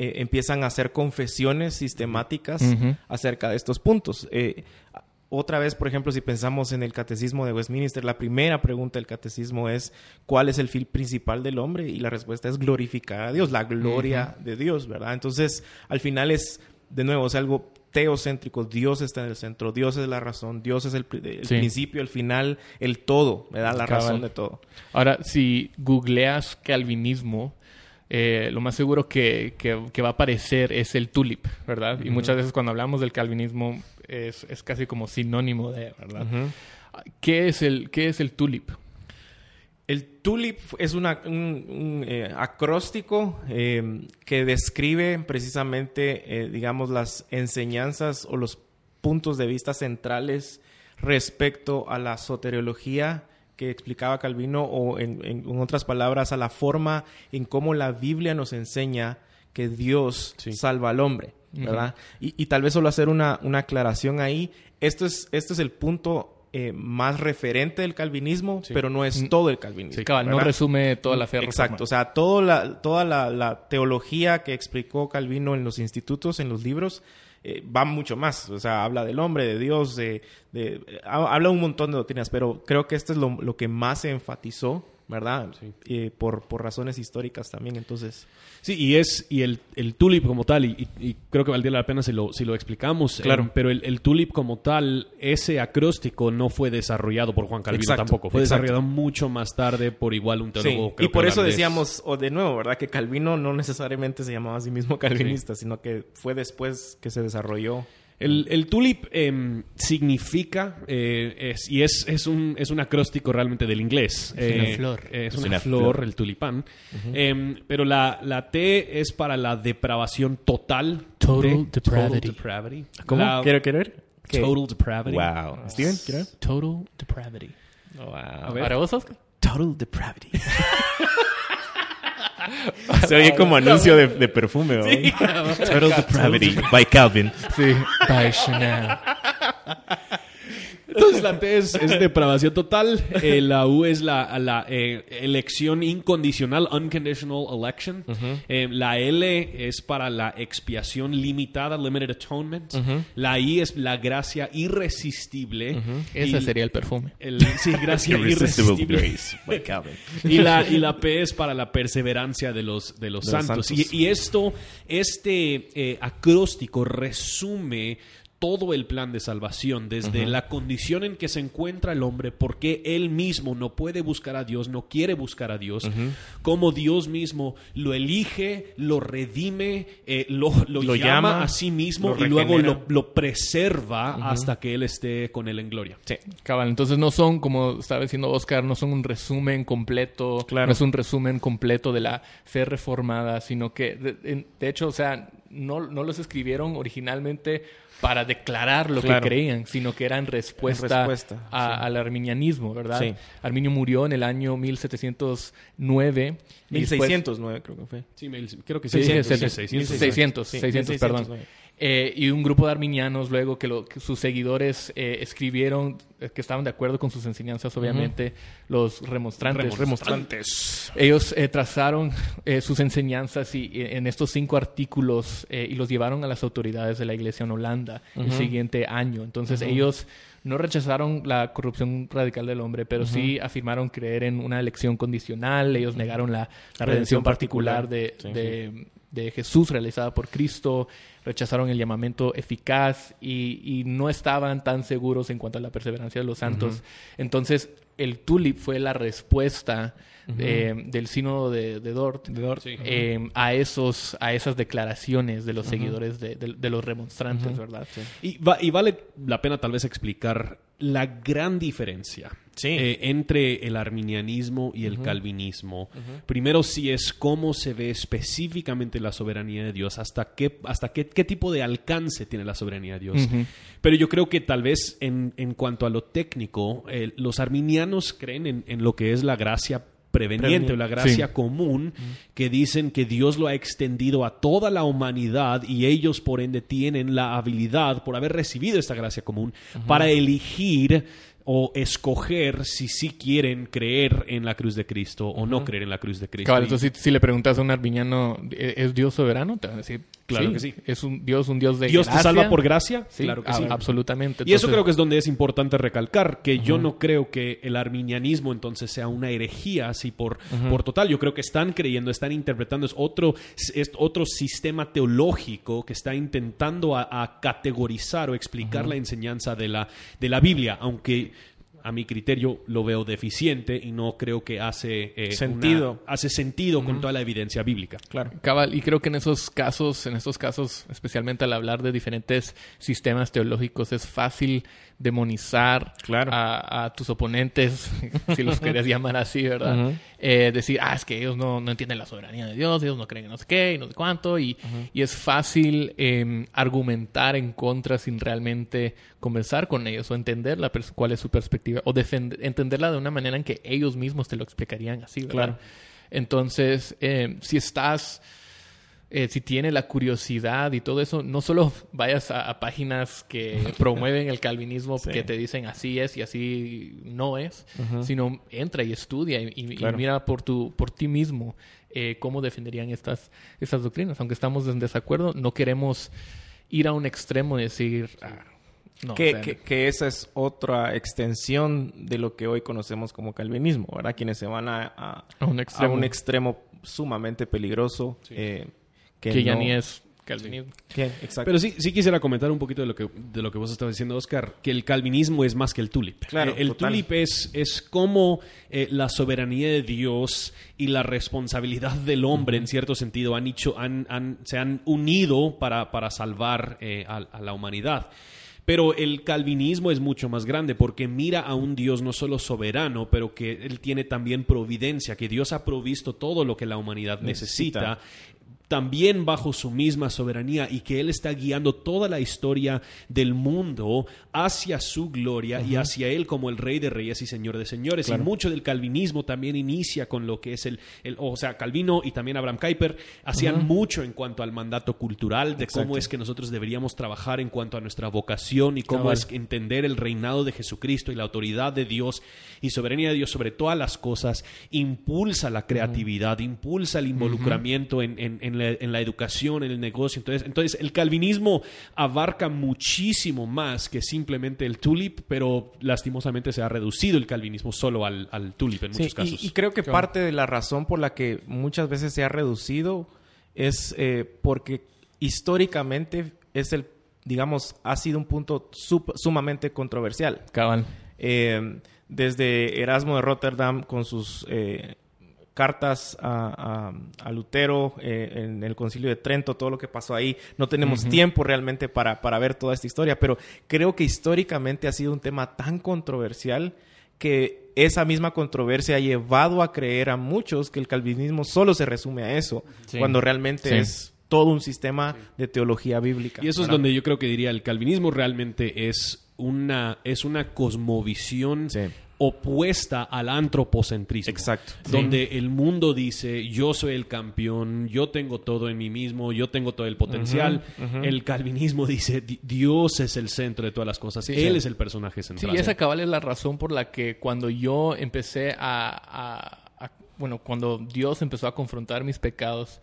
[0.00, 2.62] eh, empiezan a hacer confesiones sistemáticas
[3.06, 4.28] acerca de estos puntos.
[4.32, 4.64] Eh,
[5.28, 9.06] otra vez, por ejemplo, si pensamos en el catecismo de Westminster, la primera pregunta del
[9.06, 9.92] catecismo es
[10.26, 11.88] ¿cuál es el fin principal del hombre?
[11.88, 15.14] Y la respuesta es glorificar a Dios, la gloria de Dios, ¿verdad?
[15.14, 19.96] Entonces, al final es, de nuevo, es algo teocéntrico, Dios está en el centro, Dios
[19.96, 21.56] es la razón, Dios es el, pri- el Sí.
[21.58, 23.76] principio, el final, el todo, ¿verdad?
[23.76, 24.02] La Cabal.
[24.04, 24.60] razón de todo.
[24.92, 27.54] Ahora, si googleas calvinismo,
[28.10, 32.00] eh, lo más seguro que, que- que va a aparecer es el tulip, ¿verdad?
[32.04, 36.26] Y muchas veces cuando hablamos del calvinismo es, es casi como sinónimo de, ¿verdad?
[37.20, 38.70] ¿Qué, es el, ¿Qué es el tulip?
[39.88, 47.26] El TULIP es una- un, un, eh, acróstico eh, que describe precisamente, eh, digamos, las
[47.30, 48.58] enseñanzas o los
[49.00, 50.60] puntos de vista centrales
[50.98, 53.24] respecto a la soteriología
[53.56, 58.52] que explicaba Calvino o, en, otras palabras, a la forma en cómo la Biblia nos
[58.52, 59.18] enseña
[59.52, 60.52] que Dios Sí.
[60.52, 61.94] salva al hombre, ¿verdad?
[62.20, 64.52] y, y tal vez solo hacer una, una aclaración ahí.
[64.80, 68.72] Esto es, esto es el punto eh, más referente del calvinismo, Sí.
[68.74, 69.28] pero no es Mm.
[69.28, 69.98] todo el calvinismo.
[69.98, 73.68] Sí, cabal, no resume toda la fe Exacto, o sea, todo la, toda la, la
[73.68, 77.02] teología que explicó Calvino en los institutos, en los libros,
[77.44, 78.48] eh, va mucho más.
[78.50, 82.30] O sea, habla del hombre, de Dios, de, de- ha- habla un montón de doctrinas,
[82.30, 85.48] pero creo que esto es lo, lo que más se enfatizó, ¿verdad?
[85.58, 85.72] Sí.
[85.86, 88.26] Eh, por, por razones históricas también, entonces...
[88.60, 91.70] Sí, y es y el, el tulip como tal, y, y- y creo que valdría
[91.70, 93.44] la pena si lo, si lo explicamos, Claro.
[93.44, 97.82] eh, pero el, el tulip como tal, ese acróstico no fue desarrollado por Juan Calvino
[97.82, 98.62] Exacto, tampoco, fue exacto.
[98.62, 100.94] desarrollado mucho más tarde por igual un teólogo.
[100.98, 102.76] y por eso decíamos, o de nuevo, ¿verdad?
[102.76, 107.10] Que Calvino no necesariamente se llamaba a sí mismo calvinista, sino que fue después que
[107.10, 107.86] se desarrolló.
[108.20, 113.64] El, el tulip em, significa, eh, es, y es, es, un, es un acróstico realmente
[113.66, 114.34] del inglés.
[114.36, 115.00] Es una Eh, flor.
[115.12, 116.04] Es, Es una, una flor, flor.
[116.04, 116.64] el tulipán.
[117.12, 121.06] Em, pero la, la T es para la depravación total.
[121.18, 122.20] Total de- depravity.
[122.20, 122.84] Total depravity.
[123.06, 123.22] ¿Cómo?
[123.24, 124.04] La- ¿Quiero, quiero ver?
[124.28, 124.40] ¿Qué?
[124.40, 125.16] Total depravity.
[125.16, 125.70] Wow.
[125.70, 125.96] ¿Steven?
[126.04, 126.26] ¿Quiero ver?
[126.38, 127.50] Total depravity.
[127.96, 128.54] Wow.
[128.54, 129.16] ¿Para vos, Oscar?
[129.40, 130.30] Total depravity.
[133.06, 134.84] Se oye como anuncio de, de perfume, ¿no?
[135.56, 137.32] Total depravity by Calvin.
[137.56, 137.74] Sí.
[138.08, 138.88] By Chanel.
[140.98, 145.82] Entonces la T es, es depravación total, eh, la U es la, la, eh, elección
[145.82, 148.04] incondicional, unconditional election,
[148.48, 152.72] Eh, la L es para la expiación limitada, limited atonement,
[153.14, 155.80] la I es la gracia irresistible,
[156.14, 157.12] Ese y sería el perfume.
[157.20, 159.14] el- sí, gracia irresistible.
[160.24, 163.46] Y la, y la P es para la perseverancia de los, de los De los
[163.46, 163.66] santos.
[163.66, 163.92] santos.
[163.92, 164.52] Y, y esto,
[164.86, 167.98] este eh, acróstico resume
[168.38, 172.82] todo el plan de salvación, desde la condición en que se encuentra el hombre, porque
[172.84, 175.90] él mismo no puede buscar a Dios, no quiere buscar a Dios,
[176.42, 181.70] cómo Dios mismo lo elige, lo redime, eh, lo, lo Lo llama, llama, a sí
[181.70, 185.98] mismo y luego lo, lo preserva hasta que él esté con él en gloria.
[186.04, 186.16] Sí.
[186.42, 190.66] Cabal, entonces no son, como estaba diciendo Oscar, no son un resumen completo, Claro.
[190.66, 194.92] no es un resumen completo de la fe reformada, sino que, de, de hecho, o
[194.92, 197.62] sea, no, no los escribieron originalmente
[198.00, 199.22] para declarar lo Claro.
[199.22, 201.86] que creían, sino que eran respuesta, respuesta, a- sí.
[201.86, 203.00] al arminianismo, ¿verdad?
[203.00, 203.14] Sí.
[203.42, 206.36] Arminio murió en el año 1709.
[206.70, 208.04] y después- 1609 creo que fue.
[208.14, 209.08] Sí, me- creo que Sí, sí.
[209.08, 209.98] dije 600, 600, 600.
[209.98, 211.46] 600, Sí, 600, 1600, perdón.
[211.80, 216.28] Eh, y un grupo de arminianos luego que, lo- que sus seguidores eh, escribieron eh,
[216.34, 218.32] que estaban de acuerdo con sus enseñanzas, obviamente,
[218.68, 219.78] los remonstrantes.
[219.78, 220.92] Remonstrantes.
[220.96, 222.10] Ellos eh, trazaron
[222.44, 226.42] eh, sus enseñanzas y, y en estos cinco artículos eh, y los llevaron a las
[226.42, 229.22] autoridades de la iglesia en Holanda el siguiente año.
[229.22, 230.06] Entonces ellos
[230.44, 235.76] no rechazaron la corrupción radical del hombre, pero sí afirmaron creer en una elección condicional.
[235.76, 236.38] Ellos negaron la,
[236.78, 238.34] la redención Redención particular de, particular.
[238.34, 240.88] Sí, de- de Jesús realizada por Cristo.
[241.24, 246.20] Rechazaron el llamamiento eficaz y, y no estaban tan seguros en cuanto a la perseverancia
[246.20, 246.82] de los santos.
[247.18, 247.68] Entonces,
[247.98, 249.94] el tulip fue la respuesta
[250.38, 252.26] eh, del sínodo de, de Dort,
[252.62, 252.76] Sí.
[252.84, 257.88] eh, a esos a esas declaraciones de los seguidores de, de- de los remonstrantes, ¿verdad?
[258.22, 262.68] Y, va- y vale la pena tal vez explicar la gran diferencia Sí.
[262.68, 265.88] eh, entre el arminianismo y el calvinismo.
[266.26, 271.06] Primero, si es cómo se ve específicamente la soberanía de Dios, hasta qué, hasta qué,
[271.08, 273.28] qué tipo de alcance tiene la soberanía de Dios.
[273.80, 278.12] Pero yo creo que tal vez en, en cuanto a lo técnico, eh, los arminianos
[278.12, 281.32] creen en, en lo que es la gracia preveniente o la gracia Sí.
[281.34, 281.92] común,
[282.34, 286.62] que dicen que Dios lo ha extendido a toda la humanidad y ellos por ende
[286.62, 289.52] tienen la habilidad, por haber recibido esta gracia común,
[289.86, 291.04] para elegir
[291.50, 295.88] o escoger si sí quieren creer en la cruz de Cristo o no creer en
[295.88, 296.52] la cruz de Cristo.
[296.52, 299.56] Y- entonces si, si le preguntas a un arminiano, ¿e- ¿es Dios soberano?
[299.56, 300.74] Te van a decir, Claro que sí.
[300.84, 303.64] Es un Dios, un Dios de Dios te salva por gracia, Sí, claro que sí.
[303.68, 304.44] absolutamente.
[304.46, 307.76] Y eso creo que es donde es importante recalcar, que yo no creo que el
[307.76, 310.38] arminianismo entonces sea una herejía así por,
[310.68, 311.08] por total.
[311.08, 313.34] Yo creo que están creyendo, están interpretando, es otro,
[313.74, 319.68] es otro sistema teológico que está intentando a, a categorizar o explicar la enseñanza de
[319.68, 319.88] la,
[320.20, 321.32] de la Biblia, aunque
[321.82, 325.92] a mi criterio lo veo deficiente y no creo que hace eh, Sentido.
[325.92, 327.98] una- hace sentido con toda la evidencia bíblica.
[328.08, 328.30] Claro.
[328.42, 332.54] Cabal, y creo que en esos casos, en estos casos, especialmente al hablar de diferentes
[332.78, 334.64] sistemas teológicos, es fácil
[334.98, 336.30] demonizar Claro.
[336.32, 337.90] a, a tus oponentes,
[338.36, 339.92] si los querías llamar así, ¿verdad?
[340.18, 343.06] Eh, decir, ah, es que ellos no, no entienden la soberanía de Dios, ellos no
[343.06, 344.56] creen en no sé qué y no sé cuánto, y,
[344.92, 350.70] y es fácil eh, argumentar en contra sin realmente conversar con ellos o entender la
[350.94, 354.36] cuál es su perspectiva o defend- entenderla de una manera en que ellos mismos te
[354.36, 355.32] lo explicarían así, ¿verdad?
[355.32, 355.58] Claro.
[356.10, 358.22] Entonces, eh, si estás,
[359.10, 363.58] eh, si tienes la curiosidad y todo eso, no solo vayas a, a páginas que
[363.78, 365.10] promueven el calvinismo, Sí.
[365.10, 367.66] que te dicen así es y así no es,
[368.02, 369.96] sino entra y estudia y, y- y Claro.
[369.96, 371.56] mira por, tu, por ti mismo
[371.90, 374.18] eh, cómo defenderían estas, estas doctrinas.
[374.20, 376.10] Aunque estamos en desacuerdo, no queremos
[376.70, 378.10] ir a un extremo y decir...
[378.22, 378.44] ah,
[379.06, 383.12] no, que, o sea, que- que esa es otra extensión de lo que hoy conocemos
[383.12, 384.14] como calvinismo, ¿verdad?
[384.16, 385.94] Quienes se van a, a- A un a extremo.
[385.94, 388.18] un extremo sumamente peligroso.
[388.30, 388.66] eh,
[389.20, 390.70] que, que ya ni es calvinismo.
[390.94, 391.44] exacto.
[391.46, 393.94] Pero sí, sí quisiera comentar un poquito de lo que, de lo que vos estabas
[393.94, 396.24] diciendo, Oscar, que el calvinismo es más que el tulip.
[396.26, 396.90] Claro, Eh, el total.
[396.90, 398.38] tulip es, es como
[398.70, 403.76] eh, la soberanía de Dios y la responsabilidad del hombre, en cierto sentido, han hecho,
[403.78, 408.08] han, han- se han unido para, para salvar eh, a, a la humanidad.
[408.68, 413.08] Pero el calvinismo es mucho más grande porque mira a un Dios no solo soberano,
[413.08, 417.22] pero que Él tiene también providencia, que Dios ha provisto todo lo que la humanidad
[417.22, 417.98] necesita Necesita.
[418.68, 424.06] También bajo su misma soberanía y que Él está guiando toda la historia del mundo
[424.32, 428.06] hacia su gloria y hacia Él como el Rey de Reyes y Señor de Señores.
[428.06, 428.22] Claro.
[428.22, 432.02] Y mucho del calvinismo también inicia con lo que es el, el- o sea, Calvino
[432.04, 436.18] y también Abraham Kuyper hacían mucho en cuanto al mandato cultural, de cómo es que
[436.18, 440.52] nosotros deberíamos trabajar en cuanto a nuestra vocación y cómo es entender el reinado de
[440.52, 442.22] Jesucristo y la autoridad de Dios
[442.60, 448.18] y soberanía de Dios sobre todas las cosas impulsa la creatividad, impulsa el involucramiento en,
[448.18, 450.20] en- en la, en la educación, en el negocio.
[450.20, 451.62] Entonces, entonces, el calvinismo
[451.94, 458.04] abarca muchísimo más que simplemente el tulip, pero lastimosamente se ha reducido el calvinismo solo
[458.04, 459.44] al, al tulip en Sí, muchos y- casos.
[459.44, 459.92] Y, creo que Claro.
[459.92, 463.08] parte de la razón por la que muchas veces se ha reducido
[463.54, 464.82] es eh, porque
[465.20, 466.86] históricamente es el,
[467.24, 470.42] digamos, ha sido un punto sup- sumamente controversial.
[470.52, 470.84] Cabal.
[471.18, 474.94] Eh, desde Erasmo de Rotterdam con sus eh,
[475.58, 480.14] cartas a, a- a Lutero eh, en el concilio de Trento, todo lo que pasó
[480.14, 480.36] ahí.
[480.56, 484.92] No tenemos tiempo realmente para, para ver toda esta historia, pero creo que históricamente ha
[484.92, 486.74] sido un tema tan controversial
[487.18, 491.86] que esa misma controversia ha llevado a creer a muchos que el calvinismo solo se
[491.86, 492.98] resume a eso, Sí.
[493.00, 493.74] cuando realmente Sí.
[493.74, 496.40] es todo un sistema de teología bíblica.
[496.44, 500.54] Y eso es donde yo creo que diría el calvinismo realmente es una, es una
[500.54, 501.80] cosmovisión Sí.
[502.20, 504.30] Opuesta al antropocentrismo.
[504.30, 504.72] Exacto.
[504.90, 509.50] Donde el mundo dice, yo soy el campeón, yo tengo todo en mí mismo, yo
[509.50, 510.62] tengo todo el potencial.
[511.02, 514.58] El calvinismo dice, "Di- Dios es el centro de todas las cosas, Sí, Él sí.
[514.58, 515.54] es el personaje Sí, central.
[515.54, 519.92] y esa cabal es la razón por la que cuando yo empecé a, a- a-
[520.18, 522.80] bueno, cuando Dios empezó a confrontar mis pecados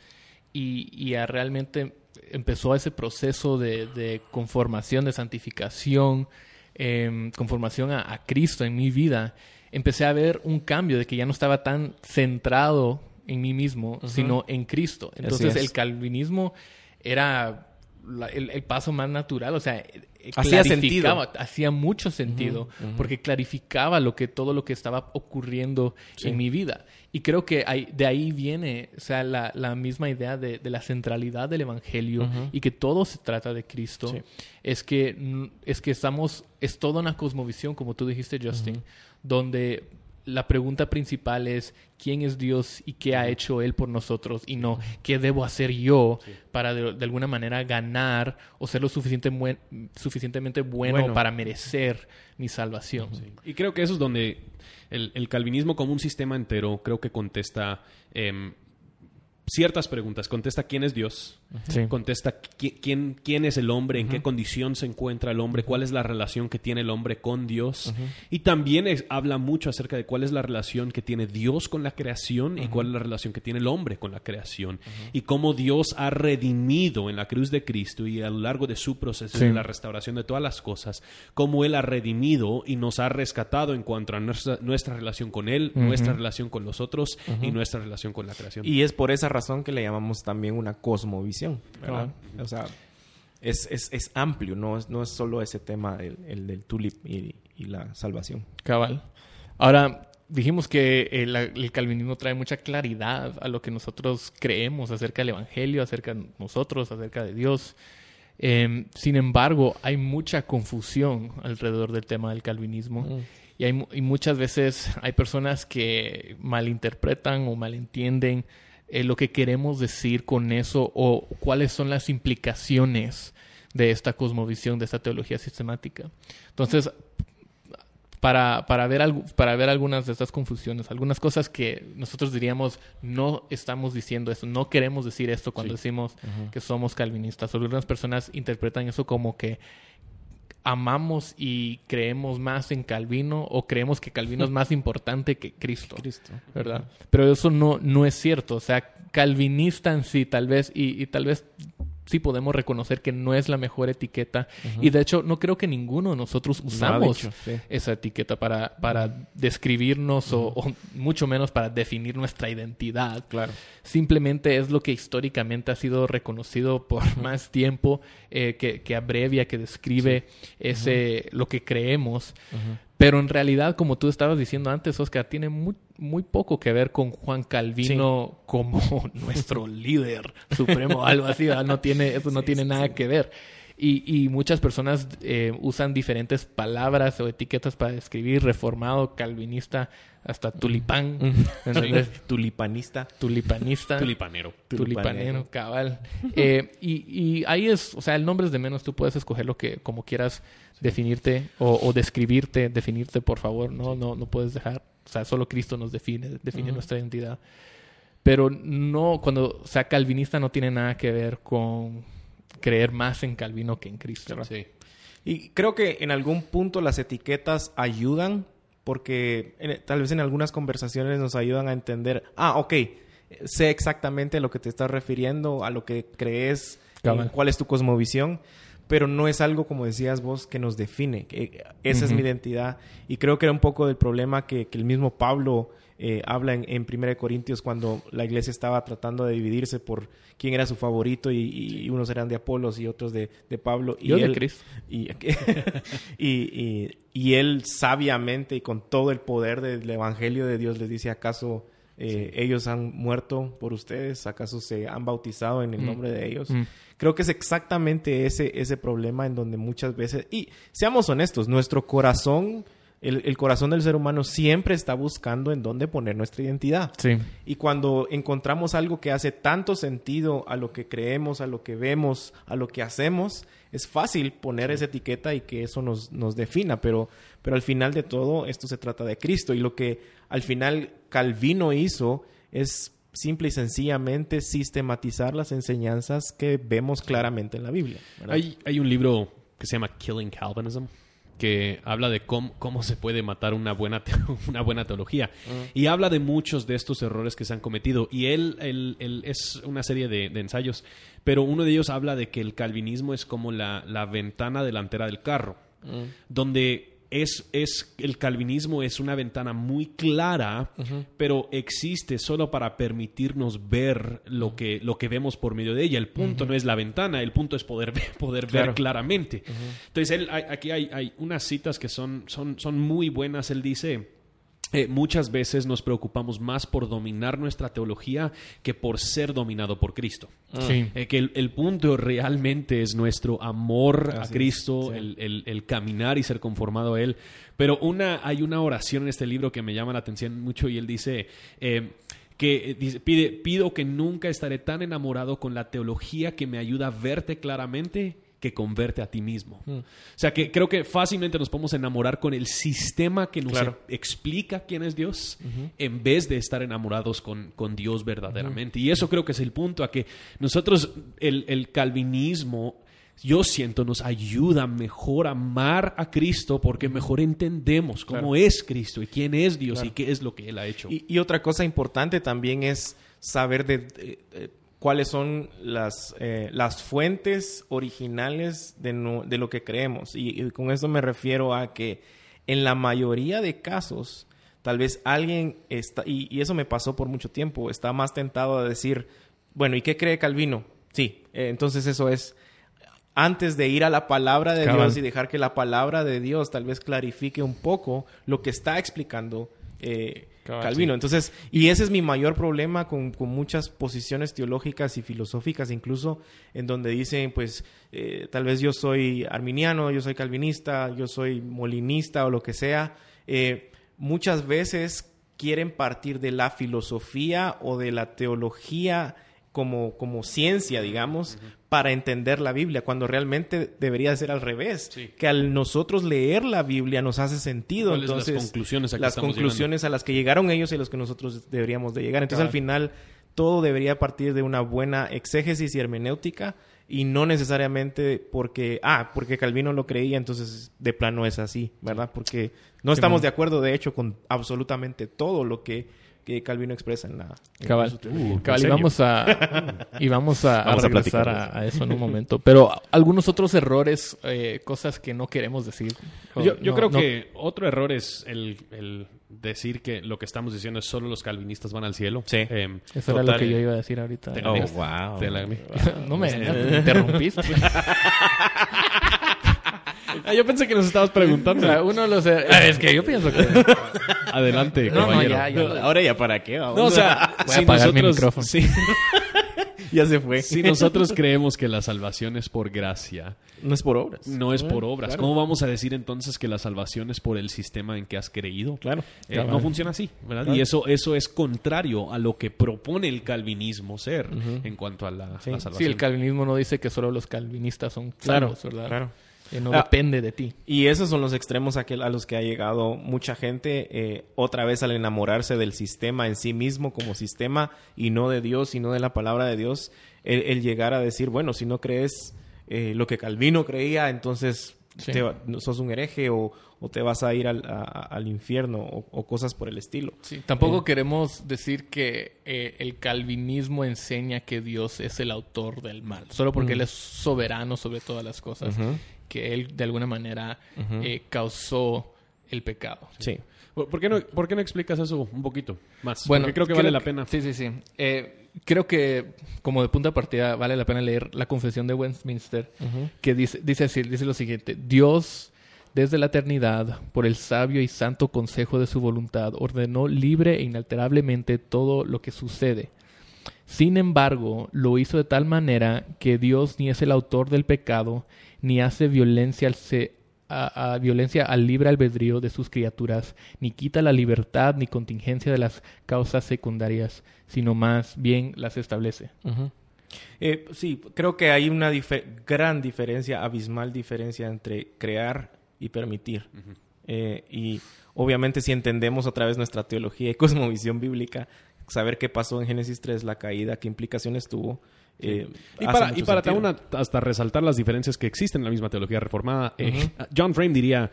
[0.53, 1.93] y, y a realmente
[2.31, 6.29] empezó ese proceso de, de conformación, de santificación,
[6.75, 9.35] em, conformación a, a Cristo en mi vida,
[9.71, 13.99] empecé a ver un cambio de que ya no estaba tan centrado en mí mismo,
[14.05, 15.11] sino en Cristo.
[15.15, 15.61] Entonces es.
[15.61, 16.53] el calvinismo
[17.01, 17.74] era
[18.07, 21.41] la- el, el paso más natural, o sea, eh, Hacía clarificaba, sentido.
[21.43, 26.29] hacía mucho sentido, porque clarificaba lo que todo lo que estaba ocurriendo Sí.
[26.29, 26.85] en mi vida.
[27.11, 27.63] Y creo que
[27.93, 32.27] de ahí viene, o sea, la, la misma idea de, de la centralidad del evangelio
[32.51, 34.07] y que todo se trata de Cristo.
[34.07, 34.17] Sí.
[34.63, 38.81] Es que es que estamos es toda una cosmovisión, como tú dijiste, Justin,
[39.21, 39.83] donde
[40.25, 44.55] la pregunta principal es quién es Dios y qué ha hecho Él por nosotros y
[44.55, 46.19] no qué debo hacer yo
[46.51, 49.59] para de, de alguna manera ganar o ser lo suficiente buen-
[49.95, 51.13] suficientemente bueno, Bueno.
[51.13, 52.07] para merecer
[52.37, 53.09] mi salvación.
[53.43, 54.39] Y creo que eso es donde
[54.89, 57.83] el, el calvinismo como un sistema entero creo que contesta
[58.13, 58.53] em,
[59.47, 60.27] ciertas preguntas.
[60.27, 61.37] Contesta quién es Dios,
[61.69, 61.85] Sí.
[61.87, 65.83] contesta qui- quién, quién es el hombre, en qué condición se encuentra el hombre, cuál
[65.83, 67.93] es la relación que tiene el hombre con Dios.
[68.31, 71.83] Y también es- habla mucho acerca de cuál es la relación que tiene Dios con
[71.83, 74.79] la creación y cuál es la relación que tiene el hombre con la creación.
[75.13, 78.75] Y cómo Dios ha redimido en la cruz de Cristo y a lo largo de
[78.75, 79.45] su proceso Sí.
[79.45, 81.03] de la restauración de todas las cosas,
[81.33, 85.49] cómo Él ha redimido y nos ha rescatado en cuanto a nuestra, nuestra relación con
[85.49, 88.65] Él, nuestra relación con los otros y nuestra relación con la creación.
[88.65, 92.09] Y es por esa razón que le llamamos también una cosmovisión, ¿verdad?
[92.39, 92.65] O sea,
[93.41, 97.05] es, es, es amplio, no es, no es solo ese tema, el, el del tulip
[97.05, 98.45] y, y la salvación.
[98.63, 99.03] Cabal.
[99.57, 105.21] Ahora, dijimos que el, el calvinismo trae mucha claridad a lo que nosotros creemos acerca
[105.21, 107.75] del Evangelio, acerca de nosotros, acerca de Dios.
[108.37, 113.21] Eh, sin embargo, hay mucha confusión alrededor del tema del calvinismo.
[113.57, 118.43] Y, hay, y muchas veces hay personas que malinterpretan o malentienden
[118.87, 123.33] eh, lo que queremos decir con eso o cuáles son las implicaciones
[123.73, 126.09] de esta cosmovisión, de esta teología sistemática.
[126.49, 126.89] Entonces,
[128.19, 132.79] para, para, ver, algu- para ver algunas de estas confusiones, algunas cosas que nosotros diríamos
[133.01, 136.15] no estamos diciendo esto, no queremos decir esto cuando decimos
[136.51, 137.53] que somos calvinistas.
[137.53, 139.59] Algunas personas interpretan eso como que
[140.65, 145.95] amamos y creemos más en Calvino o creemos que Calvino es más importante que Cristo.
[145.95, 146.33] Cristo.
[146.53, 146.85] ¿verdad?
[147.09, 148.55] Pero eso no, no es cierto.
[148.55, 151.45] O sea, calvinista en sí, tal vez, y, y tal vez
[152.05, 154.47] sí podemos reconocer que no es la mejor etiqueta.
[154.81, 157.59] Y de hecho, no creo que ninguno de nosotros usamos sí.
[157.69, 163.25] esa etiqueta para, para describirnos o, o mucho menos para definir nuestra identidad.
[163.27, 163.51] Claro.
[163.85, 169.47] Simplemente es lo que históricamente ha sido reconocido por más tiempo, eh, que, que abrevia,
[169.47, 170.25] que describe
[170.59, 172.33] ese, lo que creemos.
[172.97, 176.91] Pero en realidad, como tú estabas diciendo antes, Oscar, tiene muy, muy poco que ver
[176.91, 178.81] con Juan Calvino como
[179.13, 181.45] nuestro líder supremo, algo así.
[181.45, 181.65] ¿verdad?
[181.65, 183.29] No tiene, eso no tiene nada que ver.
[183.77, 189.89] Y, y muchas personas eh, usan diferentes palabras o etiquetas para describir reformado, calvinista,
[190.23, 191.17] hasta tulipán,
[191.65, 192.09] ¿entendés?
[192.25, 193.05] Tulipanista.
[193.19, 193.97] tulipanista.
[193.97, 194.53] Tulipanero.
[194.67, 195.99] Tulipanero, cabal.
[196.35, 199.45] Eh, y, y ahí es, o sea, el nombre es de menos, tú puedes escoger
[199.45, 200.41] lo que, como quieras
[200.81, 205.47] definirte o, o describirte, definirte, por favor, no, no, no puedes dejar, o sea, solo
[205.47, 207.39] Cristo nos define, define nuestra identidad.
[208.23, 212.03] Pero no, cuando sea calvinista no tiene nada que ver con
[212.59, 214.35] creer más en Calvino que en Cristo.
[214.45, 214.67] Sí.
[215.23, 218.45] Y creo que en algún punto las etiquetas ayudan
[218.83, 222.73] porque en- tal vez en algunas conversaciones nos ayudan a entender, ah, ok,
[223.45, 227.57] sé exactamente a lo que te estás refiriendo, a lo que crees, eh, cuál es
[227.57, 228.39] tu cosmovisión,
[228.87, 231.25] pero no es algo, como decías vos, que nos define.
[231.25, 232.77] que esa es mi identidad.
[233.07, 236.53] Y creo que era un poco del problema que, que el mismo Pablo eh, habla
[236.53, 240.75] en, en 1 Corintios cuando la iglesia estaba tratando de dividirse por quién era su
[240.75, 241.37] favorito y,
[241.83, 243.95] y unos eran de Apolos y otros de, de Pablo.
[243.99, 244.63] Y Yo de él- Cristo.
[244.89, 245.07] y,
[246.17, 250.89] y, y- y él sabiamente y con todo el poder del Evangelio de Dios les
[250.89, 251.65] dice, ¿acaso
[251.97, 254.27] eh, ellos han muerto por ustedes?
[254.27, 255.85] ¿Acaso se han bautizado en el Mm.
[255.85, 256.49] nombre de ellos?
[256.49, 256.63] Mm.
[256.97, 261.87] Creo que es exactamente ese, ese problema en donde muchas veces, y seamos honestos, nuestro
[261.87, 262.65] corazón,
[263.01, 266.91] el, el corazón del ser humano siempre está buscando en dónde poner nuestra identidad.
[266.97, 267.17] Sí.
[267.45, 271.75] Y cuando encontramos algo que hace tanto sentido a lo que creemos, a lo que
[271.75, 276.35] vemos, a lo que hacemos, es fácil poner esa etiqueta y que eso nos, nos
[276.35, 276.81] defina.
[276.81, 277.09] Pero,
[277.41, 279.53] pero al final de todo, esto se trata de Cristo.
[279.53, 286.57] Y lo que al final Calvino hizo es simple y sencillamente sistematizar las enseñanzas que
[286.57, 287.99] vemos claramente en la Biblia.
[288.27, 290.85] Hay, hay un libro que se llama Killing Calvinism
[291.37, 294.03] que habla de cómo, cómo se puede matar una buena,
[294.47, 295.31] una buena teología.
[295.73, 298.07] Y habla de muchos de estos errores que se han cometido.
[298.11, 300.83] Y él, él- él- es una serie de, de ensayos,
[301.23, 305.05] pero uno de ellos habla de que el calvinismo es como la, la ventana delantera
[305.07, 305.57] del carro,
[306.29, 310.71] donde es, es el calvinismo es una ventana muy clara,
[311.17, 315.97] pero existe solo para permitirnos ver lo que, lo que vemos por medio de ella.
[315.97, 319.43] El punto no es la ventana, el punto es poder ver, poder ver claramente.
[319.87, 323.51] Entonces, él, aquí hay, hay, unas citas que son, son, son muy buenas.
[323.51, 324.14] Él dice,
[324.71, 328.31] eh, muchas veces nos preocupamos más por dominar nuestra teología
[328.63, 330.29] que por ser dominado por Cristo.
[330.57, 336.95] Eh, que el, punto realmente es nuestro amor a Cristo, el, caminar y ser conformado
[336.95, 337.15] a Él.
[337.57, 340.77] Pero una, hay una oración en este libro que me llama la atención mucho y
[340.77, 341.27] él dice...
[341.59, 341.91] Eh,
[342.37, 346.89] que pide, pido que nunca estaré tan enamorado con la teología que me ayuda a
[346.89, 349.61] verte claramente que converte a ti mismo.
[349.65, 349.77] Mm.
[349.79, 349.83] O
[350.15, 354.83] sea que creo que fácilmente nos podemos enamorar con el sistema que nos explica quién
[354.83, 355.37] es Dios
[355.77, 358.79] en vez de estar enamorados con, con Dios verdaderamente.
[358.79, 360.05] Y eso creo que es el punto a que
[360.39, 362.81] nosotros, el, calvinismo,
[363.23, 369.01] yo siento, nos ayuda mejor a amar a Cristo porque mejor entendemos cómo es Cristo
[369.01, 370.89] y quién es Dios y qué es lo que Él ha hecho.
[370.91, 374.51] Y, otra cosa importante también es saber de
[374.85, 378.93] cuáles son las, eh, las fuentes originales de,
[379.25, 380.11] de lo que creemos.
[380.13, 382.03] Y, con eso me refiero a que
[382.45, 384.27] en la mayoría de casos,
[384.61, 388.63] tal vez alguien está, y, eso me pasó por mucho tiempo, está más tentado a
[388.63, 389.07] decir,
[389.55, 390.65] bueno, ¿y qué cree Calvino?
[390.93, 392.35] Sí, eh, entonces eso es
[393.15, 396.51] antes de ir a la palabra de Dios y dejar que la palabra de Dios
[396.51, 400.93] tal vez clarifique un poco lo que está explicando eh, Calvino.
[400.93, 406.19] Entonces, y ese es mi mayor problema con, muchas posiciones teológicas y filosóficas, incluso
[406.53, 411.41] en donde dicen, pues, eh, tal vez yo soy arminiano, yo soy calvinista, yo soy
[411.41, 412.95] molinista o lo que sea.
[413.25, 419.15] Eh, muchas veces quieren partir de la filosofía o de la teología
[419.51, 421.39] como, como ciencia, digamos,
[421.75, 426.63] para entender la Biblia, cuando realmente debería ser al revés, que al nosotros leer la
[426.63, 427.95] Biblia nos hace sentido.
[427.95, 430.95] Entonces, las conclusiones a, las conclusiones a las que llegaron ellos y a las que
[430.95, 432.23] nosotros deberíamos de llegar.
[432.23, 432.93] Entonces, al final,
[433.33, 436.55] todo debería partir de una buena exégesis y hermenéutica
[436.87, 442.09] y no necesariamente porque, ah, porque Calvino lo creía, entonces de plano es así, ¿verdad?
[442.13, 445.89] Porque no estamos de acuerdo, de hecho, con absolutamente todo lo que
[446.25, 447.35] que Calvino expresa en la...
[447.65, 452.39] Cabal, uh, y vamos a, y vamos a, regresar a, eso en un momento.
[452.39, 455.93] Pero algunos otros errores, eh, cosas que no queremos decir.
[456.35, 461.07] Yo, creo que otro error es el, decir que lo que estamos diciendo es solo
[461.07, 462.23] los calvinistas van al cielo.
[462.25, 462.37] Sí.
[462.49, 464.33] Eh, eso era lo que yo iba a decir ahorita.
[464.45, 465.19] Oh, wow.
[466.07, 467.41] no me interrumpiste.
[470.23, 471.85] Ah, yo pensé que nos estabas preguntando.
[471.85, 472.45] uno lo sé.
[472.49, 473.45] Ah, es que yo pienso que.
[474.31, 475.47] Adelante, no, no, ya,
[475.81, 476.57] Ahora ya para qué.
[476.57, 478.45] No, o sea, Voy a apagar mi micrófono.
[478.45, 478.67] Sí.
[479.91, 480.41] ya se fue.
[480.41, 483.37] Si nosotros creemos que la salvación es por gracia.
[483.61, 484.27] No es por obras.
[484.27, 485.15] No es por obras.
[485.17, 488.29] ¿Cómo vamos a decir entonces que la salvación es por el sistema en que has
[488.29, 488.77] creído?
[488.77, 489.03] Claro.
[489.29, 490.53] Eh, no funciona así, ¿verdad?
[490.53, 494.29] Y eso, eso es contrario a lo que propone el calvinismo ser
[494.63, 495.75] en cuanto a la, salvación.
[495.75, 498.87] Sí, el calvinismo no dice que solo los calvinistas son salvos, ¿verdad?
[498.87, 500.53] Claro que no depende de ti.
[500.65, 504.65] Y esos son los extremos a, a los que ha llegado mucha gente, eh, otra
[504.65, 508.79] vez al enamorarse del sistema en sí mismo como sistema y no de Dios y
[508.79, 509.91] no de la palabra de Dios,
[510.23, 512.35] el, llegar a decir, bueno, si no crees
[512.67, 514.75] eh, lo que Calvino creía, entonces
[515.59, 516.51] sos un hereje o,
[516.91, 520.13] te vas a ir al, infierno o, cosas por el estilo.
[520.21, 526.03] Sí, tampoco eh, queremos decir que el calvinismo enseña que Dios es el autor del
[526.03, 528.77] mal, solo porque Él es soberano sobre todas las cosas
[529.27, 530.59] que él de alguna manera
[531.01, 532.13] eh, causó
[532.49, 533.09] el pecado.
[533.19, 533.37] Sí.
[533.73, 536.25] ¿Por qué, no, ¿Por qué no explicas eso un poquito más?
[536.27, 537.25] Bueno, Porque creo que vale la pena.
[537.27, 537.69] Sí, sí, sí.
[537.97, 541.93] Eh, creo que como de punta de partida vale la pena leer la confesión de
[541.93, 542.71] Westminster,
[543.19, 545.51] que dice, dice, así, dice lo siguiente, Dios
[545.95, 550.63] desde la eternidad, por el sabio y santo consejo de su voluntad, ordenó libre e
[550.63, 552.89] inalterablemente todo lo que sucede.
[553.65, 558.25] Sin embargo, lo hizo de tal manera que Dios ni es el autor del pecado,
[558.65, 559.75] ni hace violencia al,
[560.49, 565.59] a, violencia al libre albedrío de sus criaturas, ni quita la libertad ni contingencia de
[565.59, 569.29] las causas secundarias, sino más bien las establece.
[570.39, 571.91] Eh, sí, creo que hay una
[572.47, 576.49] gran diferencia, abismal diferencia entre crear y permitir.
[577.05, 577.81] Eh, y
[578.15, 581.47] obviamente si entendemos a través de nuestra teología y cosmovisión bíblica,
[581.87, 584.81] saber qué pasó en Génesis 3, la caída, qué implicaciones tuvo,
[585.19, 585.47] eh,
[585.79, 586.41] y para, y para
[586.91, 591.11] hasta resaltar las diferencias que existen en la misma teología reformada, eh, John Frame diría,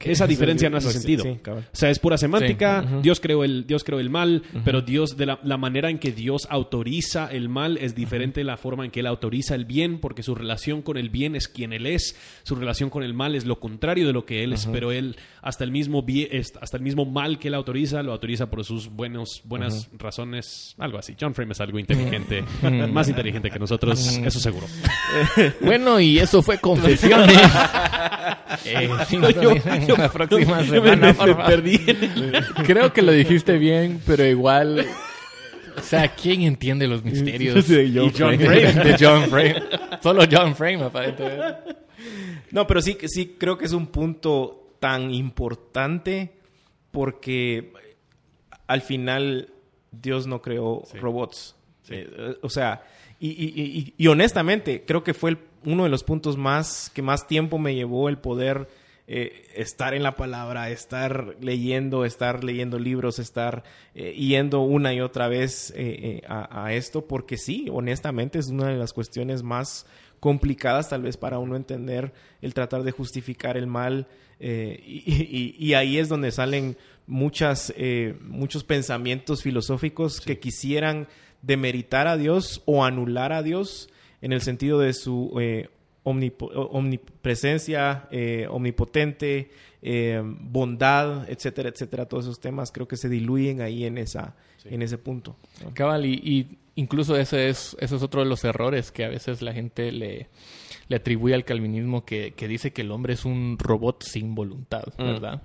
[0.00, 1.24] esa diferencia no hace Sí, sentido.
[1.24, 1.38] sí.
[1.48, 2.82] O sea, es pura semántica.
[2.82, 5.98] Sí, Dios creó el Dios creó el mal, pero Dios de la, la manera en
[5.98, 9.64] que Dios autoriza el mal es diferente de la forma en que él autoriza el
[9.64, 13.14] bien, porque su relación con el bien es quien él es, su relación con el
[13.14, 16.28] mal es lo contrario de lo que él es, pero él hasta el mismo bien,
[16.60, 20.98] hasta el mismo mal que él autoriza lo autoriza por sus buenos buenas razones, algo
[20.98, 21.14] así.
[21.20, 22.42] John Frame es algo inteligente,
[22.90, 24.66] más inteligente que nosotros, eso seguro.
[25.60, 27.38] Bueno, y eso fue confesiones.
[28.66, 28.88] Eh,
[29.98, 31.78] la próxima me- semana, me- me perdí
[32.66, 34.86] Creo que lo dijiste bien, pero igual.
[35.76, 37.66] O sea, ¿quién entiende los misterios?
[37.66, 38.68] De John Y John Frame.
[38.72, 38.84] Frame.
[38.90, 39.62] De John Frame.
[40.02, 41.76] Solo John Frame, aparentemente.
[42.50, 46.32] No, pero sí, sí creo que es un punto tan importante
[46.90, 47.72] porque
[48.66, 49.48] al final
[49.90, 51.56] Dios no creó robots.
[51.88, 52.82] Eh, o sea,
[53.18, 57.02] y, y- y- y honestamente creo que fue el- uno de los puntos más que
[57.02, 58.68] más tiempo me llevó el poder
[59.14, 63.62] eh, estar en la palabra, estar leyendo, estar leyendo libros, estar
[63.94, 68.68] eh, yendo una y otra vez eh, a, a esto, porque sí, honestamente es una
[68.68, 69.84] de las cuestiones más
[70.18, 74.06] complicadas tal vez para uno entender el tratar de justificar el mal
[74.40, 77.72] y, y- y ahí es donde salen muchas,
[78.22, 81.06] muchos pensamientos filosóficos que quisieran
[81.42, 83.88] demeritar a Dios o anular a Dios
[84.20, 85.32] en el sentido de su
[86.04, 89.50] omnipo- omnipresencia, eh, omnipotente,
[89.82, 92.06] eh, bondad, etcétera, etcétera.
[92.06, 94.34] Todos esos temas creo que se diluyen ahí en, esa,
[94.64, 95.36] en ese punto.
[95.64, 95.72] ¿no?
[95.74, 99.42] Cabal, y, y incluso ese es, ese es otro de los errores que a veces
[99.42, 100.28] la gente le,
[100.88, 104.84] le atribuye al calvinismo, que, que dice que el hombre es un robot sin voluntad,
[104.98, 105.42] ¿verdad?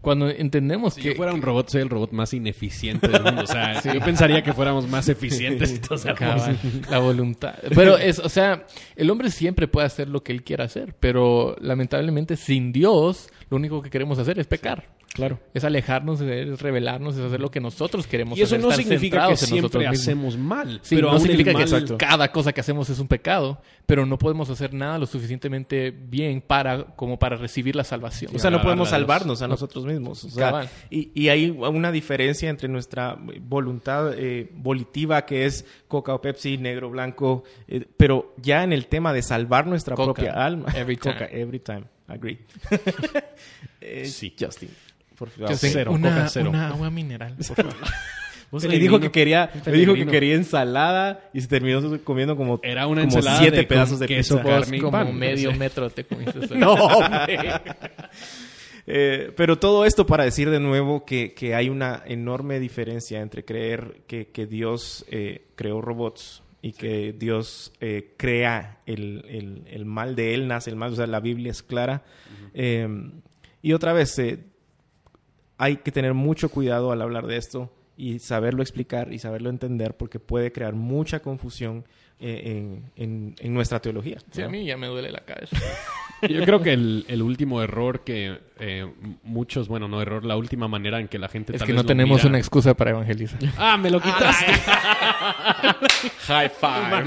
[0.00, 1.08] Cuando entendemos Si que...
[1.10, 3.42] yo fuera un robot, soy el robot más ineficiente del mundo.
[3.42, 5.80] O sea, yo pensaría que fuéramos más eficientes
[6.16, 6.58] Cabal,
[6.90, 7.54] la voluntad.
[7.74, 11.56] Pero es, o sea, el hombre siempre puede hacer lo que él quiera hacer, pero
[11.58, 14.93] lamentablemente sin Dios, lo único que queremos hacer es pecar.
[15.14, 15.38] Claro.
[15.54, 18.82] Es alejarnos, es rebelarnos, es hacer lo que nosotros queremos Y eso hacer, no estar
[18.84, 20.80] significa que siempre hacemos mal.
[20.82, 24.50] Sí, pero no significa que cada cosa que hacemos es un pecado, pero no podemos
[24.50, 28.32] hacer nada lo suficientemente bien para como para recibir la salvación.
[28.34, 30.24] O sea, no podemos salvarnos a nosotros mismos.
[30.24, 30.68] O sea, Cabal.
[30.90, 36.58] y, y hay una diferencia entre nuestra voluntad eh, volitiva, que es Coca o Pepsi,
[36.58, 40.12] negro, blanco, eh, pero ya en el tema de salvar nuestra Coca.
[40.12, 40.66] propia alma.
[40.74, 41.14] Every time.
[41.14, 41.84] Coca, every time.
[42.08, 42.40] Agree.
[43.80, 44.34] Eh, Sí.
[44.40, 44.70] Justin.
[45.18, 45.54] Por favor.
[45.56, 46.50] Cero, una, Coca cero.
[46.50, 47.34] una agua mineral.
[47.36, 47.74] por favor.
[48.68, 52.86] Me dijo que quería, me dijo que quería ensalada y se terminó comiendo como, Era
[52.86, 54.48] una como ensalada siete de- pedazos de queso, pizza.
[54.48, 54.78] carne.
[54.78, 55.58] Como pan, medio no sé.
[55.58, 56.40] metro te comiste.
[56.56, 57.38] No, hombre.
[58.86, 63.44] Eh, pero todo esto para decir de nuevo que, que hay una enorme diferencia entre
[63.44, 69.84] creer que, que Dios eh, creó robots y que Dios eh, crea el, el- el
[69.86, 72.02] mal de Él, nace el mal, o sea, la Biblia es clara.
[72.52, 72.86] Eh,
[73.62, 74.38] y otra vez, eh,
[75.58, 79.96] hay que tener mucho cuidado al hablar de esto y saberlo explicar y saberlo entender
[79.96, 81.84] porque puede crear mucha confusión
[82.20, 82.42] eh,
[82.96, 84.18] en, en- en nuestra teología.
[84.30, 85.56] Sí, a mí ya me duele la cabeza.
[86.28, 88.90] Yo creo que el, el último error que eh,
[89.24, 91.76] muchos, bueno, no error, la última manera en que la gente Es tal que vez
[91.76, 93.38] no lo tenemos mira- una excusa para evangelizar.
[93.58, 94.52] Ah, me lo quitaste.
[96.26, 97.04] High five.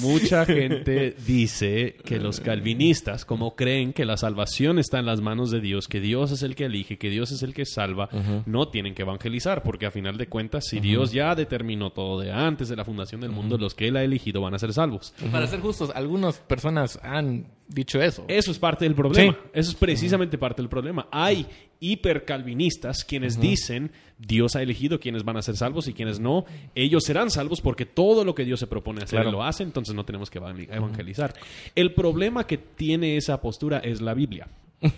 [0.00, 5.50] Mucha gente dice que los calvinistas, como creen que la salvación está en las manos
[5.50, 8.08] de Dios, que Dios es el que elige, que Dios es el que salva,
[8.46, 12.32] no tienen que evangelizar, porque a final de cuentas, si Dios ya determinó todo de
[12.32, 15.14] antes de la fundación del mundo, los que Él ha elegido van a ser salvos.
[15.30, 18.24] Para ser justos, algunas personas han dicho eso.
[18.28, 19.32] Eso es parte del problema.
[19.32, 19.38] Sí.
[19.52, 21.08] Eso es precisamente parte del problema.
[21.10, 21.46] Hay
[21.92, 26.44] hipercalvinistas quienes dicen Dios ha elegido quienes van a ser salvos y quienes no.
[26.74, 29.32] Ellos serán salvos porque todo lo que Dios se propone hacer Claro.
[29.32, 31.34] Lo hace, entonces no tenemos que evangel- evangelizar.
[31.74, 34.48] El problema que tiene esa postura es la Biblia.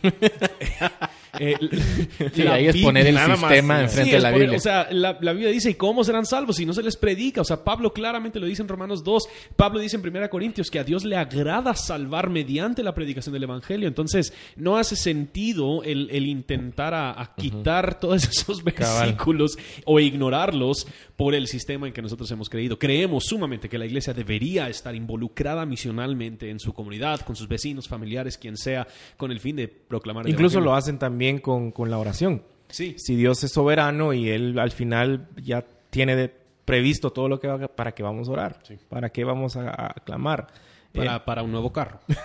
[1.38, 1.54] Eh,
[2.34, 4.56] Sí, la ahí es Biblia- poner el más, sistema enfrente Sí, de la Biblia.
[4.56, 7.40] O sea, la, la Biblia dice, ¿y cómo serán salvos si no se les predica?
[7.40, 9.28] O sea, Pablo claramente lo dice en Romanos 2.
[9.56, 13.42] Pablo dice en 1 Corintios que a Dios le agrada salvar mediante la predicación del
[13.44, 13.88] Evangelio.
[13.88, 20.86] Entonces, no hace sentido el, el intentar a, a quitar todos esos versículos o ignorarlos
[21.16, 22.78] por el sistema en que nosotros hemos creído.
[22.78, 27.88] Creemos sumamente que la iglesia debería estar involucrada misionalmente en su comunidad, con sus vecinos,
[27.88, 30.70] familiares, quien sea, con el fin de proclamar el Incluso Evangelio.
[30.72, 32.42] lo hacen también con, con la oración.
[32.68, 32.94] Sí.
[32.98, 37.46] Si Dios es soberano y Él al final ya tiene de- previsto todo lo que
[37.46, 40.48] va, para qué vamos a orar, para qué vamos a, a clamar.
[40.92, 42.00] Para, Eh, para un nuevo carro.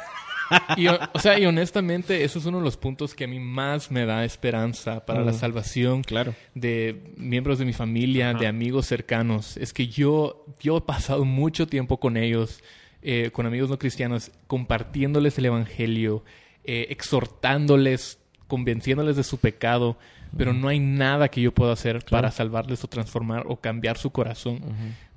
[0.76, 3.39] Y, o o sea, y honestamente, eso es uno de los puntos que a mí
[3.39, 6.36] más me da esperanza para la salvación Claro.
[6.56, 9.56] de miembros de mi familia, de amigos cercanos.
[9.56, 12.62] Es que yo, yo he pasado mucho tiempo con ellos,
[13.02, 16.26] eh, con amigos no cristianos, compartiéndoles el evangelio,
[16.66, 18.20] eh, exhortándoles,
[18.52, 19.95] convenciéndoles de su pecado,
[20.36, 24.10] pero no hay nada que yo pueda hacer para salvarles o transformar o cambiar su
[24.10, 24.60] corazón.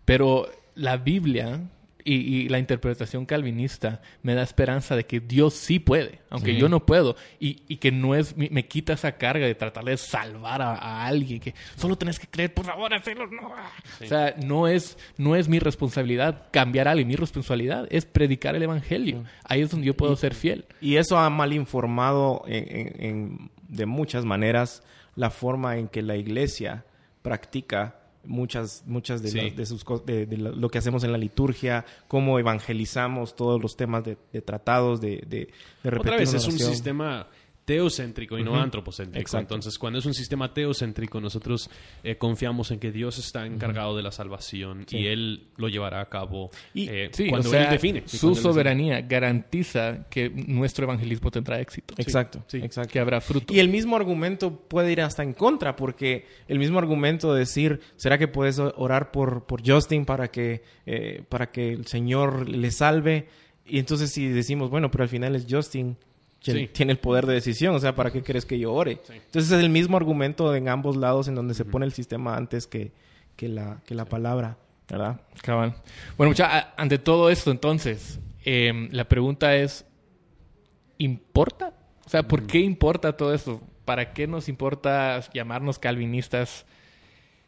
[0.04, 1.58] Pero la Biblia
[2.04, 6.58] y, y, la interpretación calvinista me da esperanza de que Dios sí puede, aunque Sí.
[6.58, 9.84] yo no puedo, y, y que no es, me, me quita esa carga de tratar
[9.84, 13.48] de salvar a, a alguien, que solo tenés que creer, por favor, hacerlo, no.
[13.48, 18.54] O sea, no es, no es mi responsabilidad cambiar a alguien, mi responsabilidad es predicar
[18.54, 19.24] el Evangelio.
[19.44, 20.66] Ahí es donde yo puedo ser fiel.
[20.82, 24.82] Y eso ha mal informado en- en- en- de muchas maneras
[25.16, 26.84] la forma en que la iglesia
[27.22, 27.96] practica
[28.26, 29.40] muchas, muchas de, Sí.
[29.40, 33.76] las- de sus de, de lo que hacemos en la liturgia, cómo evangelizamos todos los
[33.76, 35.48] temas de, tratados, de, de,
[35.82, 37.26] de repetir Otra vez, es un sistema
[37.64, 39.20] teocéntrico y no antropocéntrico.
[39.20, 39.54] Exacto.
[39.54, 41.70] Entonces, cuando es un sistema teocéntrico, nosotros
[42.02, 44.98] eh, confiamos en que Dios está encargado de la salvación Sí.
[44.98, 48.02] y Él lo llevará a cabo Y- eh, Sí, cuando o sea, Él define.
[48.06, 48.34] Su define.
[48.42, 51.94] soberanía garantiza que nuestro evangelismo tendrá éxito.
[51.98, 52.58] Exacto, Sí.
[52.58, 52.92] exacto.
[52.92, 53.52] Que habrá fruto.
[53.54, 57.80] Y el mismo argumento puede ir hasta en contra, porque el mismo argumento de decir,
[57.96, 62.70] ¿será que puedes orar por, por Justin para que, eh, para que el Señor le
[62.70, 63.28] salve?
[63.66, 65.96] Y entonces si decimos, bueno, pero al final es Justin
[66.44, 66.66] quien Sí.
[66.68, 69.00] tiene el poder de decisión, o sea, ¿para qué crees que yo ore?
[69.04, 69.14] Sí.
[69.14, 72.66] Entonces es el mismo argumento en ambos lados en donde se pone el sistema antes
[72.66, 72.92] que,
[73.34, 75.22] que, la, que la palabra, ¿verdad?
[75.42, 75.74] Cabal.
[76.18, 79.86] Bueno, mucha, ante todo esto, entonces, em, la pregunta es,
[80.98, 81.72] ¿importa?
[82.06, 83.60] O sea, ¿por qué importa todo esto?
[83.84, 86.66] ¿Para qué nos importa llamarnos calvinistas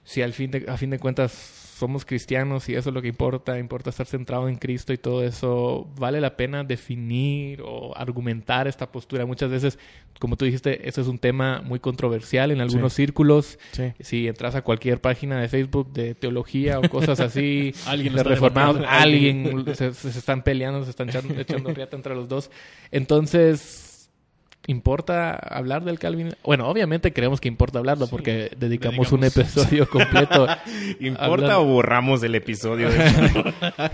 [0.05, 3.09] si al fin de, a fin de cuentas somos cristianos y eso es lo que
[3.09, 3.59] importa?
[3.59, 5.87] Importa estar centrado en Cristo y todo eso.
[5.99, 9.27] ¿Vale la pena definir o argumentar esta postura?
[9.27, 9.79] Muchas veces,
[10.19, 13.59] como tú dijiste, eso es un tema muy controversial en algunos círculos.
[13.73, 13.93] Sí.
[14.01, 18.83] Si entras a cualquier página de Facebook de teología o cosas así, Alguien de reformados,
[18.89, 22.51] alguien se, se están peleando, se están echando, echando riata entre los dos.
[22.91, 23.86] Entonces,
[24.67, 26.35] ¿importa hablar del Calvin?
[26.45, 30.47] Bueno, obviamente creemos que importa hablarlo porque dedicamos, un episodio completo.
[31.01, 32.89] ¿Importa hablando- o borramos el episodio?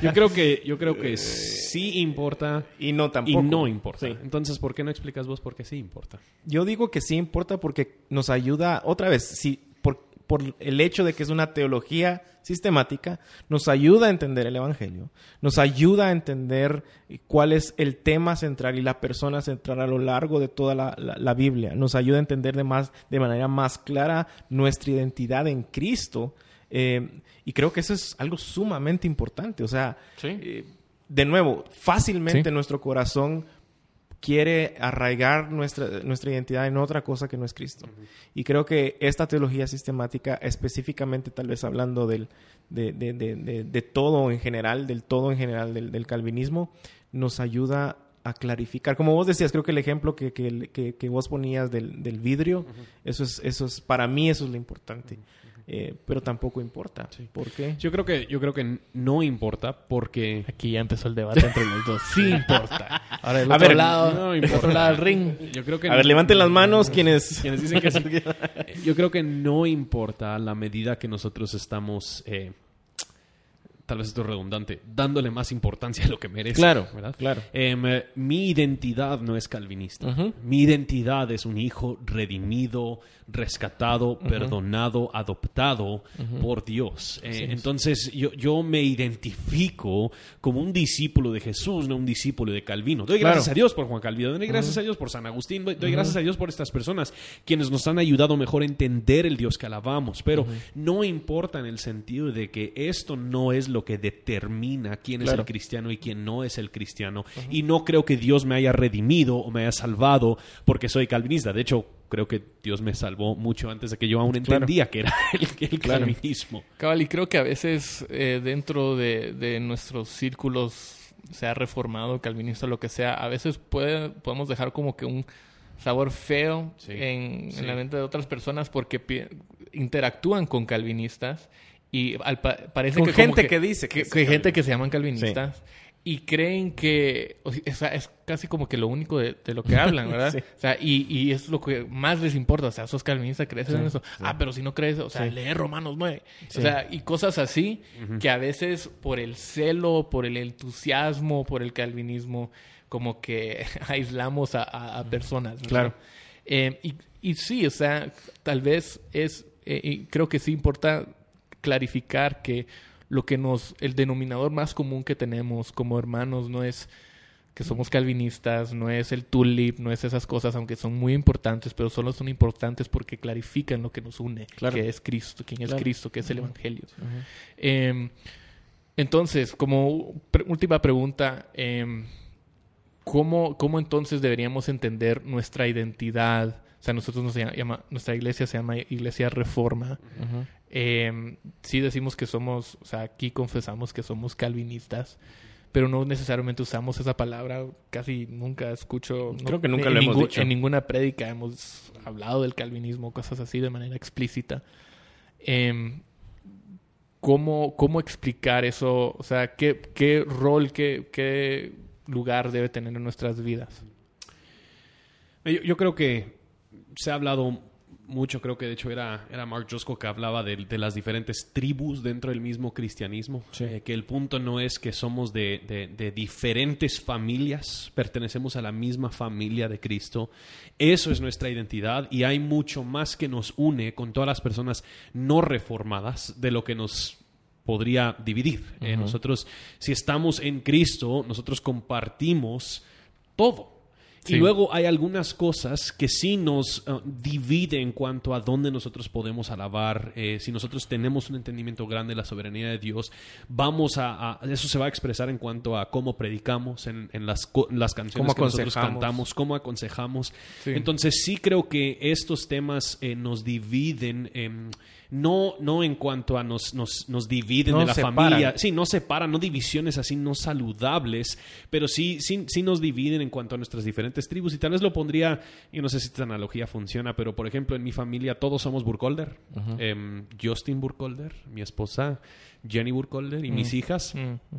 [0.01, 3.43] Yo creo que, yo creo que sí importa y no y tampoco.
[3.43, 4.07] no importa.
[4.07, 4.17] Sí.
[4.23, 6.19] Entonces, ¿por qué no explicas vos por qué sí importa?
[6.45, 11.05] Yo digo que sí importa porque nos ayuda, otra vez, sí, por, por el hecho
[11.05, 16.13] de que es una teología sistemática, nos ayuda a entender el Evangelio, nos ayuda a
[16.13, 16.83] entender
[17.27, 20.95] cuál es el tema central y la persona central a lo largo de toda la,
[20.99, 25.47] la- la Biblia, nos ayuda a entender de, más, de manera más clara nuestra identidad
[25.49, 26.35] en Cristo.
[26.75, 29.63] eh, y creo que eso es algo sumamente importante.
[29.63, 30.29] O sea, Sí.
[30.29, 30.65] eh,
[31.09, 32.55] de nuevo, fácilmente Sí.
[32.55, 33.45] nuestro corazón
[34.23, 37.87] quiere arraigar nuestra, nuestra identidad en otra cosa que no es Cristo.
[38.35, 42.29] Y creo que esta teología sistemática, específicamente tal vez hablando del,
[42.71, 46.73] de, de- de- de- todo en general, del todo en general del, del calvinismo,
[47.11, 48.97] nos ayuda a clarificar.
[48.97, 52.21] Como vos decías, creo que el ejemplo que, que- que- que vos ponías del, del
[52.21, 52.65] vidrio,
[53.05, 55.19] eso, es, eso es, para mí eso es lo importante.
[55.67, 57.09] Eh, pero tampoco importa.
[57.33, 57.77] ¿Por qué?
[57.79, 61.65] Yo creo que, yo creo que no importa porque Aquí ya empezó el debate entre
[61.65, 62.03] los dos.
[62.15, 63.01] Sí importa.
[63.23, 64.57] Ahora el A otro ver, lado, no el importa.
[64.59, 65.33] otro lado del ring.
[65.53, 67.39] yo creo que A ver, levanten las manos quienes...
[67.43, 68.03] quienes dicen que sí.
[68.85, 72.53] Yo creo que no importa la medida que nosotros estamos, eh,
[73.87, 76.57] tal vez esto es redundante, dándole más importancia a lo que merece.
[76.57, 77.15] Claro, ¿verdad?
[77.19, 77.43] claro.
[77.53, 80.09] Em, eh, mi identidad no es calvinista.
[80.09, 80.33] Ujú.
[80.45, 86.05] Mi identidad es un hijo redimido, rescatado, perdonado, adoptado
[86.41, 87.21] por Dios.
[87.23, 92.65] Eh, entonces yo, yo me identifico como un discípulo de Jesús, no un discípulo de
[92.65, 93.05] Calvino.
[93.05, 93.53] Doy gracias Claro.
[93.53, 96.17] a Dios por Juan Calvino, doy gracias a Dios por San Agustín, doy, doy gracias
[96.17, 97.13] a Dios por estas personas
[97.45, 100.23] quienes nos han ayudado mejor a entender el Dios que alabamos.
[100.23, 105.23] Pero no importa en el sentido de que esto no es lo que determina quién
[105.23, 105.43] es Claro.
[105.43, 107.25] el cristiano y quién no es el cristiano.
[107.51, 111.53] Y no creo que Dios me haya redimido o me haya salvado porque soy calvinista.
[111.53, 114.55] De hecho, creo que Dios me salvó mucho antes de que yo aún Claro.
[114.65, 116.07] entendía que era el, el Claro.
[116.07, 116.63] calvinismo.
[116.77, 120.99] Cabal, y creo que a veces eh, dentro de, de nuestros círculos,
[121.31, 125.25] sea reformado, calvinista, lo que sea, a veces puede, podemos dejar como que un
[125.79, 127.63] sabor feo Sí, en, en sí.
[127.65, 129.01] la mente de otras personas porque
[129.73, 131.49] interactúan con calvinistas
[131.93, 134.91] y al pa- parece Con que gente que dice que que, gente que se llaman
[134.91, 135.63] calvinistas
[136.05, 139.77] y creen que o sea, es casi como que lo único de, de lo que
[139.77, 140.33] hablan, ¿verdad?
[140.33, 140.39] Sí.
[140.39, 142.67] O sea, y, y es lo que más les importa.
[142.69, 144.03] O sea, sos calvinista, crees en eso.
[144.19, 146.23] Ah, pero si no crees, o sea, lee Romanos 9.
[146.49, 146.59] Sí.
[146.59, 147.83] O sea, y cosas así
[148.19, 152.51] que a veces por el celo, por el entusiasmo, por el calvinismo,
[152.89, 155.55] como que aislamos a, a- a personas.
[155.57, 155.69] ¿verdad?
[155.69, 155.95] Claro.
[156.47, 158.13] Eh, y, y sí, o sea,
[158.43, 161.07] tal vez es, eh, y creo que sí importa
[161.63, 162.67] clarificar que
[163.09, 166.89] lo que nos, el denominador más común que tenemos como hermanos no es
[167.55, 171.75] que somos calvinistas, no es el tulip, no es esas cosas, aunque son muy importantes,
[171.75, 174.75] pero solo son importantes porque clarifican lo que nos une, Claro.
[174.75, 175.75] que es Cristo, quién es.
[175.75, 176.85] Cristo, que es el Evangelio.
[177.59, 178.09] Eh,
[178.97, 182.05] entonces, como pre- última pregunta, eh,
[183.05, 186.63] ¿cómo, ¿cómo entonces deberíamos entender nuestra identidad?
[186.83, 190.01] O sea, nosotros nos llama, nuestra iglesia se llama Iglesia Reforma.
[190.69, 195.17] Eh, sí decimos que somos, o sea, aquí confesamos que somos calvinistas,
[195.71, 197.65] pero no necesariamente usamos esa palabra.
[197.91, 199.33] Casi nunca escucho.
[199.39, 200.41] no- Creo que nunca en lo hemos ningún- dicho.
[200.43, 204.65] En ninguna prédica hemos hablado del calvinismo, cosas así de manera explícita.
[205.39, 206.01] Eh,
[207.21, 209.15] ¿cómo, ¿Cómo explicar eso?
[209.17, 211.75] O sea, ¿qué, qué rol, qué, qué
[212.09, 213.85] lugar debe tener en nuestras vidas?
[215.45, 216.42] Yo, yo creo que
[216.97, 217.61] se ha hablado
[218.07, 221.51] mucho, creo que de hecho era, era Mark Josko que hablaba de, de las diferentes
[221.53, 223.43] tribus dentro del mismo cristianismo.
[223.53, 223.65] Sí.
[223.65, 228.63] Eh, que el punto no es que somos de, de- de diferentes familias, pertenecemos a
[228.63, 230.31] la misma familia de Cristo.
[230.79, 234.85] Eso es nuestra identidad y hay mucho más que nos une con todas las personas
[235.15, 237.19] no reformadas de lo que nos
[237.65, 238.65] podría dividir.
[238.81, 239.47] Eh, nosotros,
[239.79, 242.85] si estamos en Cristo, nosotros compartimos
[243.37, 243.71] todo.
[244.25, 244.35] Sí.
[244.35, 249.09] Y luego hay algunas cosas que sí nos uh, divide en cuanto a dónde nosotros
[249.09, 250.13] podemos alabar.
[250.15, 253.11] Eh, si nosotros tenemos un entendimiento grande de la soberanía de Dios,
[253.49, 257.27] vamos a, a- eso se va a expresar en cuanto a cómo predicamos en, en
[257.27, 260.33] las, las canciones que nosotros cantamos, cómo aconsejamos.
[260.63, 260.71] Sí.
[260.71, 264.31] Entonces sí creo que estos temas eh, nos dividen.
[264.35, 264.71] em,
[265.13, 268.15] no, no en cuanto a nos, nos, nos dividen No de la separan.
[268.15, 271.39] familia, sí, no separan, no divisiones así no saludables,
[271.69, 274.55] pero sí, sí, sí nos dividen en cuanto a nuestras diferentes tribus.
[274.55, 277.77] Y tal vez lo pondría, yo no sé si esta analogía funciona, pero por ejemplo,
[277.77, 279.37] en mi familia todos somos Burkholder.
[279.77, 282.23] Em, Justin Burkholder, mi esposa,
[282.67, 284.15] Jenny Burkholder y mis hijas.
[284.15, 284.57] Mm.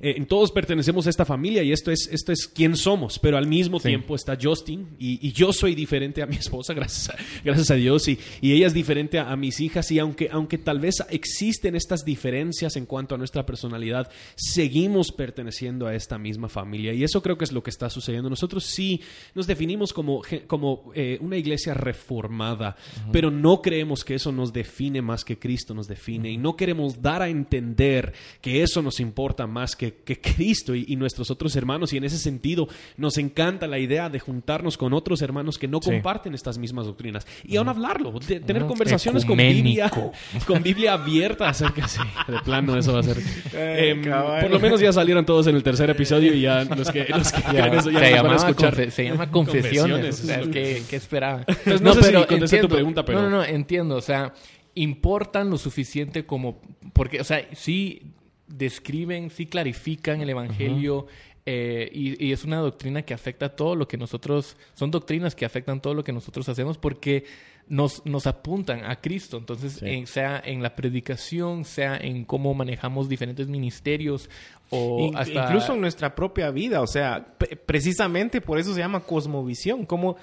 [0.00, 3.46] Eh, todos pertenecemos a esta familia y esto es, esto es quién somos, pero al
[3.46, 3.88] mismo Sí.
[3.88, 7.74] tiempo está Justin y, y yo soy diferente a mi esposa, gracias a, gracias a
[7.74, 10.96] Dios, y, y ella es diferente a, a mis hijas y aunque, aunque tal vez
[11.10, 17.02] existen estas diferencias en cuanto a nuestra personalidad, seguimos perteneciendo a esta misma familia y
[17.04, 18.30] eso creo que es lo que está sucediendo.
[18.30, 19.00] Nosotros sí
[19.34, 22.76] nos definimos como, como eh, una iglesia reformada,
[23.12, 27.02] pero no creemos que eso nos define más que Cristo nos define y no queremos
[27.02, 31.54] dar a entender que eso nos importa más que, que Cristo y, y nuestros otros
[31.56, 35.68] hermanos y en ese sentido nos encanta la idea de juntarnos con otros hermanos que
[35.68, 35.90] no Sí.
[35.90, 40.12] comparten estas mismas doctrinas y aún hablarlo, de- tener conversaciones con Biblia, Ecuménico.
[40.46, 43.18] con Biblia abierta acerca sí, de plano eso va a ser.
[43.54, 44.42] Eh, caballo.
[44.42, 47.32] por lo menos ya salieron todos en el tercer episodio y ya los que, los
[47.32, 48.90] que Ya, eso ya se, van a escuchar.
[48.90, 49.78] se llama confesiones.
[50.12, 51.44] Confesiones, o sea, eso es lo ¿qué, qué esperaba?
[51.46, 53.96] Entonces, no sé si contesté tu pregunta, pero- No, no, no, entiendo.
[53.96, 54.32] O sea,
[54.74, 56.60] importan lo suficiente como...
[56.92, 58.02] Porque, o sea, sí
[58.48, 61.06] describen, sí clarifican el Evangelio...
[61.50, 64.56] eh, y, y es una doctrina que afecta todo lo que nosotros...
[64.74, 67.24] Son doctrinas que afectan todo lo que nosotros hacemos porque
[67.68, 69.38] nos, nos apuntan a Cristo.
[69.38, 69.86] Entonces, Sí.
[69.86, 74.28] en- sea en la predicación, sea en cómo manejamos diferentes ministerios
[74.68, 75.44] o In- hasta...
[75.44, 79.86] Incluso en nuestra propia vida, o sea, pre- precisamente por eso se llama cosmovisión.
[79.86, 80.16] Como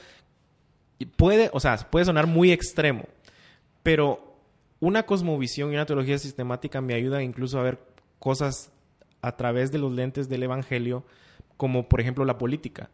[1.18, 3.04] puede, o sea, puede sonar muy extremo,
[3.84, 4.36] pero
[4.80, 7.80] una cosmovisión y una teología sistemática me ayuda incluso a ver
[8.20, 8.72] cosas
[9.22, 11.04] a través de los lentes del evangelio,
[11.58, 12.90] como por ejemplo la política,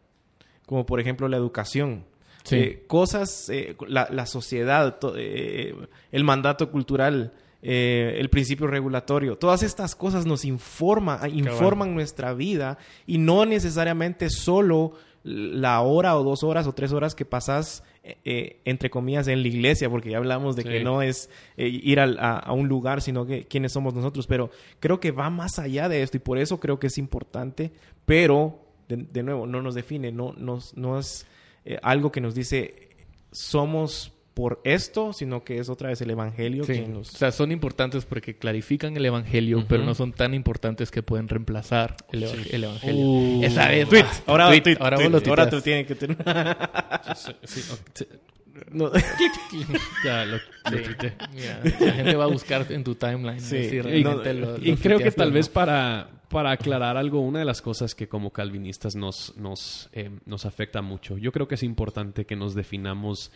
[0.66, 2.04] como por ejemplo la educación.
[2.44, 2.56] Sí.
[2.56, 5.76] Eh, cosas, eh, la, la sociedad, to- eh,
[6.10, 7.32] el mandato cultural,
[7.64, 14.94] el principio regulatorio, todas estas cosas nos informa, informan nuestra vida y no necesariamente solo
[15.22, 19.42] la hora o dos horas o tres horas que pasas, eh, eh, entre comillas, en
[19.42, 23.00] la iglesia, porque ya hablamos de que no es eh, ir a, a un lugar,
[23.00, 24.50] sino que quiénes somos nosotros, pero
[24.80, 27.72] creo que va más allá de esto y por eso creo que es importante,
[28.04, 31.26] pero de, de nuevo, no nos define, no, nos, no es
[31.64, 32.88] eh, algo que nos dice
[33.30, 37.08] somos por esto, sino que es otra vez el evangelio Sí, que O nos...
[37.08, 41.96] sea, son importantes porque clarifican el evangelio, pero no son tan importantes que pueden reemplazar
[42.12, 43.04] el, eva- el evangelio.
[43.06, 43.44] Uh.
[43.44, 43.88] Esa vez.
[43.88, 44.04] Tweet.
[44.04, 44.60] ah, Ahora, tweet.
[44.62, 45.08] tweet, Ahora tweet.
[45.10, 46.16] vos lo Ahora tú tienes que tener...
[47.14, 48.04] Sí, sí,
[48.70, 48.90] No.
[50.04, 50.40] ya lo, lo.
[51.34, 53.40] Mira, la gente va a buscar en tu timeline.
[53.40, 53.68] Sí.
[53.68, 56.96] si Y- realmente no, lo- Y lo creo que tal o vez para, para aclarar
[56.96, 61.32] algo, una de las cosas que como calvinistas nos, nos, eh, nos afecta mucho, yo
[61.32, 63.30] creo que es importante que nos definamos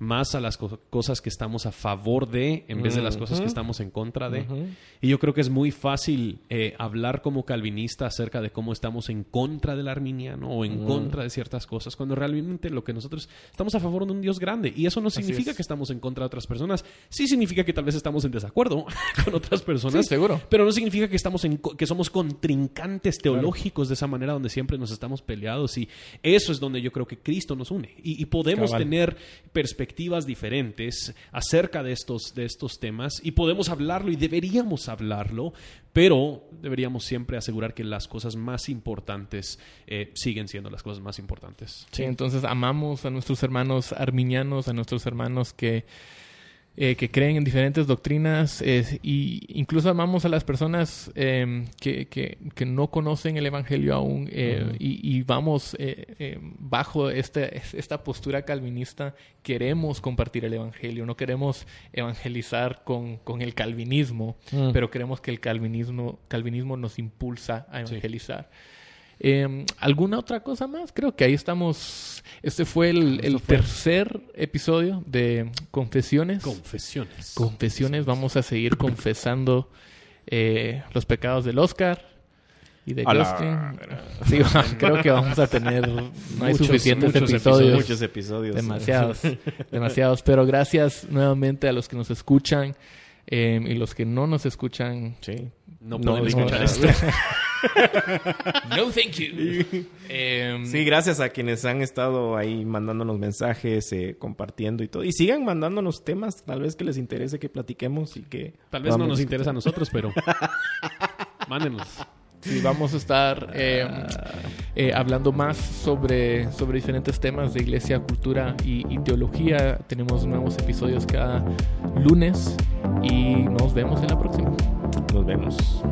[0.00, 3.38] más a las co- cosas que estamos a favor de en vez de las cosas
[3.38, 4.46] que estamos en contra de.
[5.02, 9.10] Y yo creo que es muy fácil eh, hablar como calvinista acerca de cómo estamos
[9.10, 10.86] en contra del arminiano o en Mm.
[10.86, 14.38] contra de ciertas cosas, cuando realmente lo que nosotros estamos a favor de un Dios
[14.38, 14.72] grande.
[14.74, 15.56] Y eso no significa es.
[15.56, 16.82] que estamos en contra de otras personas.
[17.10, 18.86] Sí significa que tal vez estamos en desacuerdo
[19.24, 20.06] con otras personas.
[20.06, 20.40] Sí, seguro.
[20.48, 24.48] Pero no significa que estamos en co- que somos contrincantes teológicos de esa manera donde
[24.48, 25.88] siempre nos estamos peleados y
[26.22, 28.84] eso es donde yo creo que Cristo nos une y, y podemos Cabal.
[28.84, 29.16] tener
[29.52, 29.89] perspectivas
[30.26, 35.52] diferentes acerca de estos de estos temas y podemos hablarlo y deberíamos hablarlo
[35.92, 41.18] pero deberíamos siempre asegurar que las cosas más importantes eh, siguen siendo las cosas más
[41.18, 41.86] importantes.
[41.90, 45.84] Sí, entonces amamos a nuestros hermanos arminianos, a nuestros hermanos que,
[46.76, 52.06] eh, que creen en diferentes doctrinas, eh, y incluso amamos a las personas eh, que,
[52.06, 54.76] que, que no conocen el Evangelio aún, eh, Ujú.
[54.78, 61.16] y, y vamos eh, eh, bajo este, esta postura calvinista, queremos compartir el Evangelio, no
[61.16, 64.70] queremos evangelizar con, con el calvinismo, Mm.
[64.72, 67.94] pero queremos que el calvinismo, calvinismo nos impulsa a Sí.
[69.22, 70.92] Eh, ¿Alguna otra cosa más?
[70.92, 72.24] Creo que ahí estamos.
[72.42, 73.56] Este fue el, fue.
[73.56, 76.42] tercer episodio de Confesiones.
[76.42, 78.06] confesiones Confesiones.
[78.06, 79.70] Vamos a seguir confesando
[80.26, 82.02] eh, los pecados del Oscar
[82.86, 83.78] y de la Justin.
[84.26, 85.86] Sí, creo que vamos a tener.
[85.86, 86.00] No
[86.40, 87.74] hay Muchos, suficientes muchos episodios.
[87.74, 88.56] Muchos episodios.
[88.56, 89.20] Demasiados,
[89.70, 90.22] demasiados.
[90.22, 92.74] Pero gracias nuevamente a los que nos escuchan
[93.26, 95.16] eh, y los que no nos escuchan.
[95.20, 95.50] Sí.
[95.80, 96.64] no No, pueden no, escuchar no.
[96.64, 96.88] esto
[98.76, 99.86] No, thank you.
[100.08, 105.04] Em, Sí, gracias a quienes han estado ahí mandándonos mensajes, eh, compartiendo y todo.
[105.04, 108.54] Y sigan mandándonos temas, tal vez que les interese que platiquemos y que...
[108.70, 110.12] tal vez no nos interesa a nosotros pero
[111.48, 111.86] mándenos
[112.40, 113.86] Sí, vamos a estar eh,
[114.74, 119.76] eh, hablando más sobre, sobre diferentes temas de iglesia, cultura y, y teología.
[119.86, 121.44] Tenemos nuevos episodios cada
[122.02, 122.56] lunes
[123.02, 124.52] y nos vemos en la próxima.
[125.12, 125.82] Nos vemos.